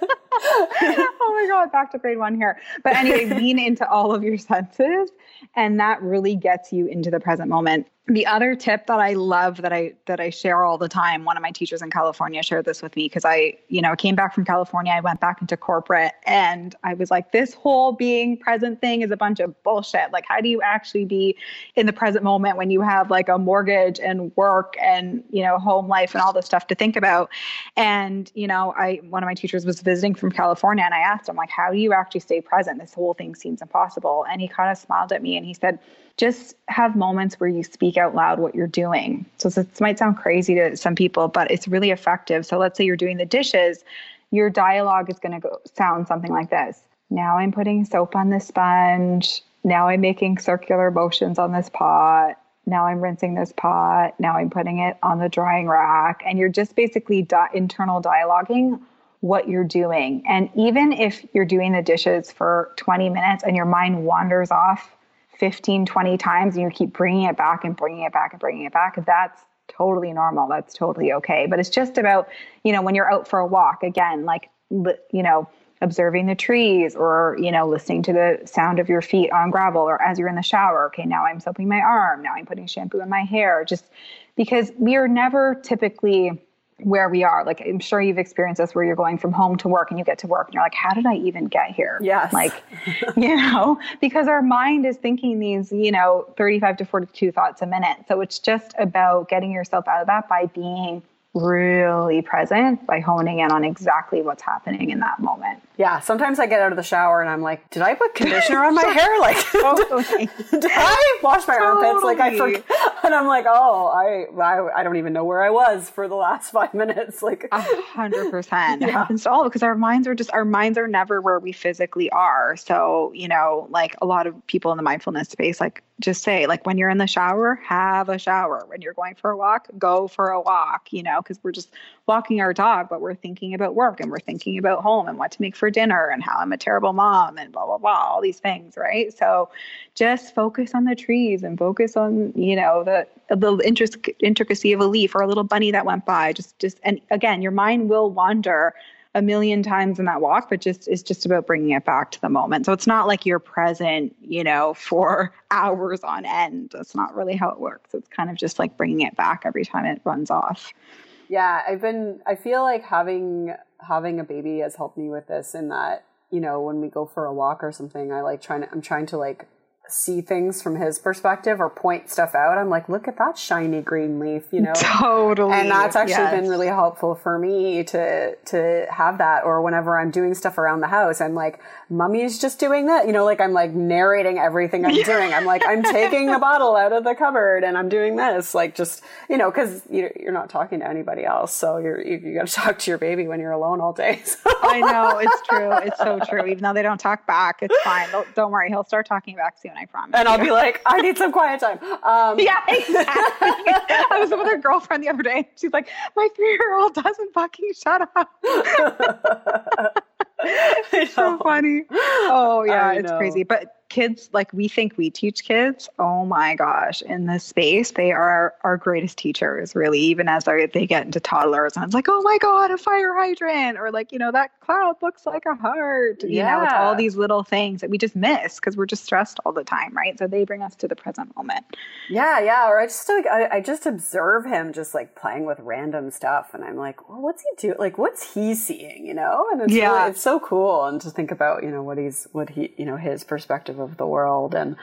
my 1.21 1.47
god, 1.49 1.73
back 1.73 1.91
to 1.93 1.99
grade 1.99 2.19
one 2.19 2.37
here. 2.37 2.59
But 2.83 2.97
anyway, 2.97 3.27
lean 3.39 3.59
into 3.59 3.89
all 3.89 4.15
of 4.15 4.23
your 4.23 4.39
senses, 4.39 5.11
and 5.57 5.81
that 5.81 6.03
really 6.03 6.37
gets 6.37 6.73
you 6.73 6.87
into 6.87 7.11
the 7.11 7.21
present 7.21 7.49
moment 7.49 7.87
the 8.07 8.27
other 8.27 8.57
tip 8.57 8.87
that 8.87 8.99
I 8.99 9.13
love 9.13 9.59
that 9.63 9.73
I 9.73 9.93
that 10.07 10.19
I 10.21 10.31
share 10.31 10.65
all 10.65 10.79
the 10.79 10.89
time, 10.89 11.25
one 11.25 11.37
of 11.37 11.43
my 11.43 11.53
teachers 11.53 11.81
in 11.81 11.91
California 11.91 12.43
shared 12.43 12.65
this 12.65 12.83
with 12.83 12.97
me 12.97 13.05
because 13.05 13.25
I, 13.25 13.59
you 13.69 13.81
know, 13.81 13.95
came 13.95 14.17
back 14.17 14.35
from 14.35 14.45
California, 14.45 14.93
I 14.93 15.01
went 15.01 15.21
back 15.21 15.41
into 15.41 15.57
corporate 15.57 16.13
and 16.27 16.75
I 16.83 16.95
was 16.95 17.11
like 17.11 17.31
this 17.31 17.55
whole 17.55 17.93
being 17.93 18.37
present 18.37 18.81
thing 18.81 19.03
is 19.03 19.11
a 19.11 19.17
bunch 19.17 19.39
of 19.39 19.63
bullshit. 19.63 20.13
Like 20.13 20.25
how 20.27 20.41
do 20.41 20.49
you 20.49 20.61
actually 20.61 21.05
be 21.05 21.37
in 21.77 21.87
the 21.87 21.93
present 21.93 22.25
moment 22.25 22.57
when 22.57 22.71
you 22.71 22.81
have 22.81 23.11
like 23.11 23.29
a 23.29 23.39
mortgage 23.39 24.01
and 24.01 24.35
work 24.35 24.75
and, 24.83 25.23
you 25.31 25.43
know, 25.43 25.59
home 25.59 25.87
life 25.87 26.15
and 26.15 26.23
all 26.23 26.33
this 26.33 26.47
stuff 26.47 26.67
to 26.69 26.75
think 26.75 26.97
about? 26.97 27.31
And, 27.77 28.33
you 28.35 28.49
know, 28.49 28.75
I 28.77 29.01
one 29.09 29.23
of 29.23 29.27
my 29.29 29.35
teachers 29.35 29.65
was 29.65 29.83
visiting 29.83 30.15
from 30.15 30.33
California 30.33 30.85
and 30.85 30.95
I 30.95 31.01
asked 31.01 31.29
him 31.29 31.37
like 31.37 31.51
how 31.51 31.71
do 31.71 31.79
you 31.79 31.93
actually 31.93 32.21
stay 32.21 32.41
present? 32.41 32.81
This 32.81 32.95
whole 32.95 33.15
thing 33.15 33.37
seems 33.37 33.63
impossible. 33.63 34.27
And 34.29 34.41
he 34.41 34.49
kind 34.49 34.71
of 34.71 34.79
smiled 34.79 35.13
at 35.13 35.23
me 35.23 35.37
and 35.37 35.47
he 35.47 35.55
said, 35.55 35.79
just 36.21 36.55
have 36.69 36.97
moments 36.97 37.41
where 37.41 37.49
you 37.49 37.63
speak 37.63 37.97
out 37.97 38.15
loud 38.15 38.39
what 38.39 38.55
you're 38.55 38.67
doing. 38.67 39.25
So 39.39 39.49
this 39.49 39.81
might 39.81 39.99
sound 39.99 40.19
crazy 40.19 40.55
to 40.57 40.77
some 40.77 40.95
people, 40.95 41.29
but 41.29 41.51
it's 41.51 41.67
really 41.67 41.91
effective. 41.91 42.45
So 42.45 42.59
let's 42.59 42.77
say 42.77 42.85
you're 42.85 42.95
doing 42.95 43.17
the 43.17 43.25
dishes, 43.25 43.83
your 44.31 44.51
dialogue 44.51 45.09
is 45.09 45.19
going 45.19 45.33
to 45.33 45.41
go 45.41 45.59
sound 45.75 46.07
something 46.07 46.31
like 46.31 46.51
this. 46.51 46.79
Now 47.09 47.39
I'm 47.39 47.53
putting 47.53 47.87
soap 47.87 48.15
on 48.15 48.29
the 48.29 48.39
sponge. 48.39 49.43
Now 49.65 49.89
I'm 49.89 50.03
making 50.03 50.39
circular 50.39 50.91
motions 50.91 51.39
on 51.39 51.53
this 51.53 51.71
pot. 51.71 52.35
Now 52.67 52.85
I'm 52.85 53.01
rinsing 53.01 53.35
this 53.35 53.55
pot. 53.57 54.21
Now 54.21 54.37
I'm 54.37 54.51
putting 54.51 54.79
it 54.79 54.99
on 55.03 55.21
the 55.21 55.29
drying 55.31 55.69
rack. 55.69 56.23
And 56.27 56.39
you're 56.39 56.51
just 56.51 56.77
basically 56.77 57.23
di- 57.23 57.49
internal 57.55 58.03
dialoguing 58.03 58.79
what 59.21 59.49
you're 59.49 59.65
doing. 59.65 60.23
And 60.29 60.51
even 60.55 60.93
if 60.93 61.25
you're 61.33 61.47
doing 61.47 61.73
the 61.73 61.83
dishes 61.83 62.31
for 62.31 62.73
20 62.77 63.09
minutes 63.09 63.43
and 63.43 63.57
your 63.57 63.65
mind 63.65 64.05
wanders 64.05 64.51
off 64.51 64.91
15, 65.41 65.87
20 65.87 66.19
times 66.19 66.55
and 66.55 66.65
you 66.65 66.71
keep 66.71 66.93
bringing 66.93 67.25
it 67.25 67.37
back 67.37 67.65
and 67.65 67.75
bringing 67.75 68.05
it 68.05 68.13
back 68.13 68.33
and 68.33 68.41
bringing 68.41 68.67
it 68.67 68.73
back, 68.73 69.03
that's 69.07 69.43
totally 69.69 70.13
normal. 70.13 70.47
That's 70.49 70.75
totally 70.75 71.13
okay. 71.15 71.47
But 71.49 71.59
it's 71.59 71.71
just 71.71 71.97
about, 71.97 72.29
you 72.63 72.73
know, 72.73 72.83
when 72.83 72.95
you're 72.95 73.11
out 73.11 73.27
for 73.27 73.39
a 73.39 73.47
walk, 73.47 73.83
again, 73.83 74.27
like, 74.27 74.51
you 74.71 75.23
know, 75.23 75.49
observing 75.81 76.27
the 76.27 76.35
trees 76.35 76.95
or, 76.95 77.39
you 77.41 77.51
know, 77.51 77.67
listening 77.67 78.03
to 78.03 78.13
the 78.13 78.39
sound 78.45 78.79
of 78.79 78.91
your 78.91 79.01
feet 79.01 79.33
on 79.33 79.51
gravel 79.51 79.81
or 79.81 80.01
as 80.03 80.19
you're 80.19 80.29
in 80.29 80.35
the 80.35 80.43
shower. 80.43 80.87
Okay, 80.89 81.07
now 81.07 81.25
I'm 81.25 81.41
soaping 81.41 81.69
my 81.69 81.81
arm. 81.81 82.23
Now 82.23 82.35
I'm 82.37 82.45
putting 82.45 82.67
shampoo 82.67 83.01
in 83.01 83.09
my 83.09 83.23
hair. 83.23 83.65
Just 83.65 83.87
because 84.37 84.71
we 84.79 84.97
are 84.97 85.09
never 85.09 85.55
typically 85.65 86.39
where 86.83 87.09
we 87.09 87.25
are. 87.25 87.45
Like 87.45 87.63
I'm 87.67 87.79
sure 87.79 88.01
you've 88.01 88.19
experienced 88.19 88.61
this 88.61 88.75
where 88.75 88.85
you're 88.85 88.97
going 88.97 89.19
from 89.19 89.33
home 89.33 89.57
to 89.59 89.69
work 89.69 89.91
and 89.91 89.99
you 89.99 90.05
get 90.05 90.19
to 90.19 90.27
work 90.27 90.49
and 90.49 90.55
you're 90.55 90.63
like, 90.63 90.75
how 90.75 90.93
did 90.95 91.07
I 91.07 91.15
even 91.15 91.47
get 91.47 91.71
here? 91.71 91.99
Yes. 92.03 92.33
Like, 92.33 92.63
you 93.17 93.37
know, 93.37 93.81
because 94.01 94.29
our 94.29 94.43
mind 94.43 94.87
is 94.87 94.97
thinking 94.97 95.39
these, 95.39 95.73
you 95.73 95.93
know, 95.93 96.27
35 96.37 96.77
to 96.79 96.85
42 96.85 97.33
thoughts 97.33 97.63
a 97.63 97.67
minute. 97.67 97.99
So 98.09 98.21
it's 98.21 98.39
just 98.39 98.75
about 98.79 99.29
getting 99.29 99.53
yourself 99.53 99.87
out 99.89 100.01
of 100.01 100.07
that 100.07 100.29
by 100.29 100.47
being 100.47 101.03
really 101.35 102.23
present 102.23 102.85
by 102.87 102.99
honing 102.99 103.39
in 103.39 103.53
on 103.53 103.65
exactly 103.65 104.21
what's 104.21 104.43
happening 104.43 104.91
in 104.91 104.99
that 105.01 105.21
moment. 105.21 105.63
Yeah, 105.81 106.01
sometimes 106.01 106.39
I 106.39 106.45
get 106.45 106.61
out 106.61 106.73
of 106.73 106.77
the 106.77 106.83
shower 106.83 107.23
and 107.23 107.31
I'm 107.31 107.41
like, 107.41 107.71
did 107.71 107.81
I 107.81 107.95
put 107.95 108.15
conditioner 108.15 108.63
on 108.63 108.75
my 108.75 108.85
hair? 108.85 109.19
Like, 109.19 109.39
totally. 109.51 110.29
did 110.51 110.71
I 110.71 111.19
wash 111.23 111.49
my 111.49 111.57
totally. 111.57 111.87
armpits? 111.87 112.05
Like, 112.05 112.21
I 112.21 112.37
forget. 112.37 112.65
And 113.03 113.15
I'm 113.15 113.27
like, 113.27 113.47
oh, 113.49 113.87
I, 113.87 114.27
I, 114.39 114.81
I 114.81 114.83
don't 114.83 114.97
even 114.97 115.15
know 115.15 115.25
where 115.25 115.43
I 115.43 115.49
was 115.49 115.89
for 115.89 116.07
the 116.07 116.17
last 116.17 116.51
five 116.51 116.75
minutes. 116.75 117.23
Like, 117.23 117.49
a 117.51 117.63
hundred 117.63 118.31
percent. 118.31 118.83
It 118.83 118.91
happens 118.91 119.23
to 119.23 119.31
all 119.31 119.45
because 119.45 119.63
our 119.63 119.75
minds 119.75 120.07
are 120.07 120.15
just, 120.15 120.31
our 120.33 120.45
minds 120.45 120.77
are 120.77 120.87
never 120.87 121.23
where 121.23 121.39
we 121.39 121.51
physically 121.51 122.11
are. 122.11 122.59
So, 122.59 123.11
you 123.15 123.27
know, 123.27 123.67
like 123.71 123.97
a 124.03 124.07
lot 124.07 124.27
of 124.27 124.47
people 124.49 124.71
in 124.73 124.77
the 124.77 124.83
mindfulness 124.83 125.31
space, 125.31 125.61
like 125.63 125.83
just 126.01 126.23
say 126.23 126.47
like 126.47 126.67
when 126.67 126.79
you're 126.79 126.89
in 126.89 126.99
the 126.99 127.07
shower 127.07 127.61
have 127.63 128.09
a 128.09 128.19
shower 128.19 128.65
when 128.67 128.81
you're 128.81 128.95
going 128.95 129.15
for 129.15 129.31
a 129.31 129.37
walk 129.37 129.69
go 129.79 130.09
for 130.09 130.31
a 130.31 130.41
walk 130.41 130.89
you 130.91 131.03
know 131.03 131.21
because 131.21 131.39
we're 131.43 131.53
just 131.53 131.71
walking 132.11 132.41
our 132.41 132.53
dog 132.53 132.89
but 132.91 133.01
we're 133.01 133.15
thinking 133.15 133.55
about 133.55 133.77
work 133.77 134.01
and 134.01 134.11
we're 134.11 134.19
thinking 134.19 134.59
about 134.59 134.83
home 134.83 135.07
and 135.07 135.17
what 135.17 135.31
to 135.31 135.41
make 135.41 135.55
for 135.55 135.71
dinner 135.71 136.09
and 136.09 136.25
how 136.25 136.37
i'm 136.39 136.51
a 136.53 136.57
terrible 136.57 136.93
mom 136.93 137.39
and 137.39 137.53
blah 137.53 137.65
blah 137.65 137.79
blah 137.79 138.03
all 138.11 138.21
these 138.21 138.41
things 138.41 138.77
right 138.77 139.17
so 139.17 139.49
just 139.95 140.35
focus 140.35 140.73
on 140.75 140.83
the 140.83 140.97
trees 140.97 141.45
and 141.45 141.57
focus 141.57 141.97
on 141.97 142.33
you 142.35 142.57
know 142.57 142.83
the 142.83 143.07
the 143.29 143.37
intric- 143.59 144.17
intricacy 144.19 144.73
of 144.73 144.81
a 144.81 144.87
leaf 144.87 145.15
or 145.15 145.23
a 145.23 145.29
little 145.29 145.45
bunny 145.45 145.71
that 145.71 145.87
went 145.87 146.05
by 146.05 146.33
just 146.33 146.59
just 146.59 146.81
and 146.83 147.01
again 147.13 147.43
your 147.43 147.53
mind 147.53 147.89
will 147.89 148.11
wander 148.11 148.75
a 149.15 149.23
million 149.23 149.63
times 149.63 149.99
in 149.99 150.05
that 150.05 150.21
walk, 150.21 150.49
but 150.49 150.61
just 150.61 150.87
it's 150.87 151.03
just 151.03 151.27
about 151.27 151.47
bringing 151.47 151.71
it 151.71 151.85
back 151.85 152.13
to 152.13 152.21
the 152.21 152.29
moment. 152.29 152.65
So 152.65 152.73
it's 152.73 152.87
not 152.87 153.09
like 153.09 153.27
you're 153.27 153.41
present, 153.41 154.15
you 154.21 154.45
know, 154.45 154.75
for 154.89 155.33
hours 155.51 156.01
on 156.05 156.25
end. 156.25 156.71
That's 156.73 156.95
not 156.95 157.15
really 157.15 157.35
how 157.37 157.51
it 157.51 157.59
works. 157.59 157.93
It's 157.93 158.09
kind 158.09 158.31
of 158.31 158.37
just 158.37 158.59
like 158.59 158.77
bringing 158.77 159.01
it 159.01 159.17
back 159.17 159.43
every 159.45 159.65
time 159.65 159.85
it 159.85 160.01
runs 160.05 160.31
off. 160.31 160.73
Yeah, 161.31 161.63
I've 161.67 161.81
been. 161.81 162.23
I 162.27 162.35
feel 162.35 162.63
like 162.63 162.83
having 162.83 163.55
having 163.87 164.19
a 164.19 164.25
baby 164.25 164.59
has 164.59 164.75
helped 164.75 164.99
me 164.99 165.09
with 165.09 165.29
this 165.29 165.55
in 165.55 165.69
that 165.69 166.05
you 166.29 166.41
know 166.41 166.61
when 166.61 166.81
we 166.81 166.89
go 166.89 167.07
for 167.07 167.25
a 167.25 167.33
walk 167.33 167.63
or 167.63 167.71
something, 167.71 168.13
I 168.13 168.21
like 168.21 168.43
trying 168.43 168.63
to. 168.63 168.73
I'm 168.73 168.83
trying 168.83 169.07
to 169.07 169.17
like 169.17 169.47
see 169.93 170.21
things 170.21 170.63
from 170.63 170.77
his 170.77 170.99
perspective 170.99 171.61
or 171.61 171.69
point 171.69 172.11
stuff 172.11 172.35
out. 172.35 172.59
I'm 172.59 172.69
like, 172.69 172.89
look 172.89 173.09
at 173.09 173.19
that 173.19 173.37
shiny 173.37 173.83
green 173.83 174.19
leaf, 174.19 174.45
you 174.53 174.61
know. 174.61 174.73
Totally. 174.75 175.53
And 175.53 175.71
that's 175.71 175.97
actually 175.97 176.13
yes. 176.13 176.41
been 176.41 176.49
really 176.49 176.67
helpful 176.67 177.15
for 177.15 177.39
me 177.39 177.85
to 177.85 178.37
to 178.37 178.87
have 178.91 179.19
that. 179.19 179.45
Or 179.45 179.63
whenever 179.63 179.99
I'm 179.99 180.11
doing 180.11 180.35
stuff 180.35 180.59
around 180.59 180.81
the 180.81 180.89
house, 180.89 181.21
I'm 181.21 181.35
like, 181.35 181.61
Mummy's 181.89 182.39
just 182.39 182.59
doing 182.59 182.87
that. 182.87 183.07
You 183.07 183.13
know, 183.13 183.25
like 183.25 183.41
I'm 183.41 183.53
like 183.53 183.73
narrating 183.73 184.39
everything 184.39 184.85
I'm 184.85 184.95
doing. 185.05 185.33
I'm 185.33 185.45
like, 185.45 185.63
I'm 185.67 185.83
taking 185.83 186.31
the 186.31 186.39
bottle 186.39 186.77
out 186.77 186.93
of 186.93 187.05
the 187.05 187.15
cupboard 187.15 187.65
and 187.65 187.77
I'm 187.77 187.89
doing 187.89 188.17
this. 188.17 188.55
Like 188.55 188.75
just 188.75 189.03
you 189.29 189.37
know, 189.37 189.51
because 189.51 189.83
you're 189.91 190.33
not 190.33 190.51
talking 190.51 190.81
to 190.81 190.89
anybody 190.89 191.25
else, 191.25 191.55
so 191.55 191.79
you're 191.79 192.01
you, 192.01 192.19
you 192.19 192.35
got 192.35 192.47
to 192.47 192.53
talk 192.61 192.79
to 192.81 192.91
your 192.91 192.99
baby 192.99 193.27
when 193.27 193.41
you're 193.41 193.53
alone 193.53 193.81
all 193.81 193.93
day. 193.93 194.23
So. 194.25 194.39
I 194.63 194.81
know 194.81 195.19
it's 195.19 195.49
true. 195.49 195.73
It's 195.79 195.99
so 195.99 196.21
true. 196.29 196.47
Even 196.47 196.63
though 196.63 196.73
they 196.73 196.83
don't 196.83 197.01
talk 197.01 197.27
back, 197.27 197.59
it's 197.63 197.77
fine. 197.83 198.09
Don't 198.35 198.51
worry, 198.51 198.69
he'll 198.69 198.85
start 198.85 199.07
talking 199.07 199.37
back 199.37 199.57
soon. 199.61 199.73
I 199.81 199.87
promise. 199.87 200.15
And 200.15 200.29
I'll 200.29 200.39
be 200.39 200.51
like, 200.51 200.83
I 200.85 201.01
need 201.01 201.17
some 201.17 201.33
quiet 201.33 201.61
time. 201.61 201.79
Um, 202.03 202.39
yeah, 202.39 202.61
exactly. 202.69 203.49
I 204.11 204.19
was 204.21 204.31
with 204.31 204.47
a 204.47 204.59
girlfriend 204.59 205.03
the 205.03 205.09
other 205.09 205.23
day. 205.23 205.49
She's 205.57 205.73
like, 205.73 205.89
my 206.15 206.29
three 206.37 206.53
year 206.53 206.75
old 206.75 206.95
doesn't 206.95 207.33
fucking 207.33 207.73
shut 207.83 208.03
up. 208.15 208.31
it's 210.93 211.15
so 211.15 211.39
funny. 211.39 211.85
Oh 211.91 212.65
yeah, 212.67 212.93
it's 212.93 213.11
crazy. 213.13 213.43
But 213.43 213.75
kids 213.91 214.31
like 214.33 214.53
we 214.53 214.69
think 214.69 214.97
we 214.97 215.11
teach 215.11 215.45
kids 215.45 215.89
oh 215.99 216.25
my 216.25 216.55
gosh 216.55 217.03
in 217.03 217.27
this 217.27 217.45
space 217.45 217.91
they 217.93 218.13
are 218.13 218.55
our 218.65 218.77
greatest 218.77 219.19
teachers 219.19 219.75
really 219.75 219.99
even 219.99 220.29
as 220.29 220.45
they 220.45 220.87
get 220.87 221.05
into 221.05 221.21
toddlers 221.21 221.77
and 221.77 221.85
it's 221.85 221.95
like 221.95 222.09
oh 222.09 222.23
my 222.23 222.39
god 222.39 222.71
a 222.71 222.79
fire 222.79 223.15
hydrant 223.15 223.79
or 223.79 223.91
like 223.91 224.13
you 224.13 224.19
know 224.19 224.33
that 224.33 224.51
cloud 224.61 224.97
looks 225.03 225.27
like 225.27 225.45
a 225.47 225.55
heart 225.55 226.23
you 226.23 226.37
yeah. 226.37 226.57
know 226.57 226.65
it's 226.65 226.73
all 226.73 226.95
these 226.95 227.17
little 227.17 227.43
things 227.43 227.81
that 227.81 227.91
we 227.91 227.99
just 227.99 228.17
miss 228.17 228.57
because 228.57 228.77
we're 228.77 228.87
just 228.87 229.05
stressed 229.05 229.39
all 229.45 229.53
the 229.53 229.65
time 229.65 229.95
right? 229.97 230.19
So 230.19 230.27
they 230.27 230.45
bring 230.45 230.63
us 230.63 230.75
to 230.77 230.89
the 230.89 230.97
present 230.97 231.35
moment. 231.37 231.65
Yeah 232.09 232.41
yeah 232.41 232.69
or 232.69 232.81
i 232.81 232.87
just 232.87 233.09
like 233.09 233.27
I, 233.27 233.57
I 233.57 233.61
just 233.61 233.87
observe 233.87 234.45
him 234.45 234.73
just 234.73 234.95
like 234.95 235.17
playing 235.17 235.45
with 235.45 235.59
random 235.61 236.11
stuff 236.11 236.55
and 236.55 236.65
i'm 236.65 236.77
like 236.77 237.09
well 237.09 237.21
what's 237.21 237.43
he 237.43 237.49
doing 237.59 237.77
like 237.79 237.99
what's 237.99 238.35
he 238.35 238.55
seeing? 238.55 239.07
You 239.07 239.15
know? 239.15 239.49
And 239.53 239.63
it's 239.63 239.73
yeah. 239.73 239.93
really, 239.93 240.11
it's 240.11 240.23
so 240.23 240.39
cool 240.39 240.85
and 240.85 241.01
to 241.01 241.11
think 241.11 241.31
about 241.31 241.63
you 241.63 241.71
know 241.71 241.83
what 241.83 241.99
he's 241.99 242.29
what 242.33 242.51
he 242.51 242.73
you 242.77 242.85
know 242.85 242.97
his 242.97 243.25
perspective 243.25 243.80
of 243.81 243.97
the 243.97 244.07
world 244.07 244.55
and 244.55 244.77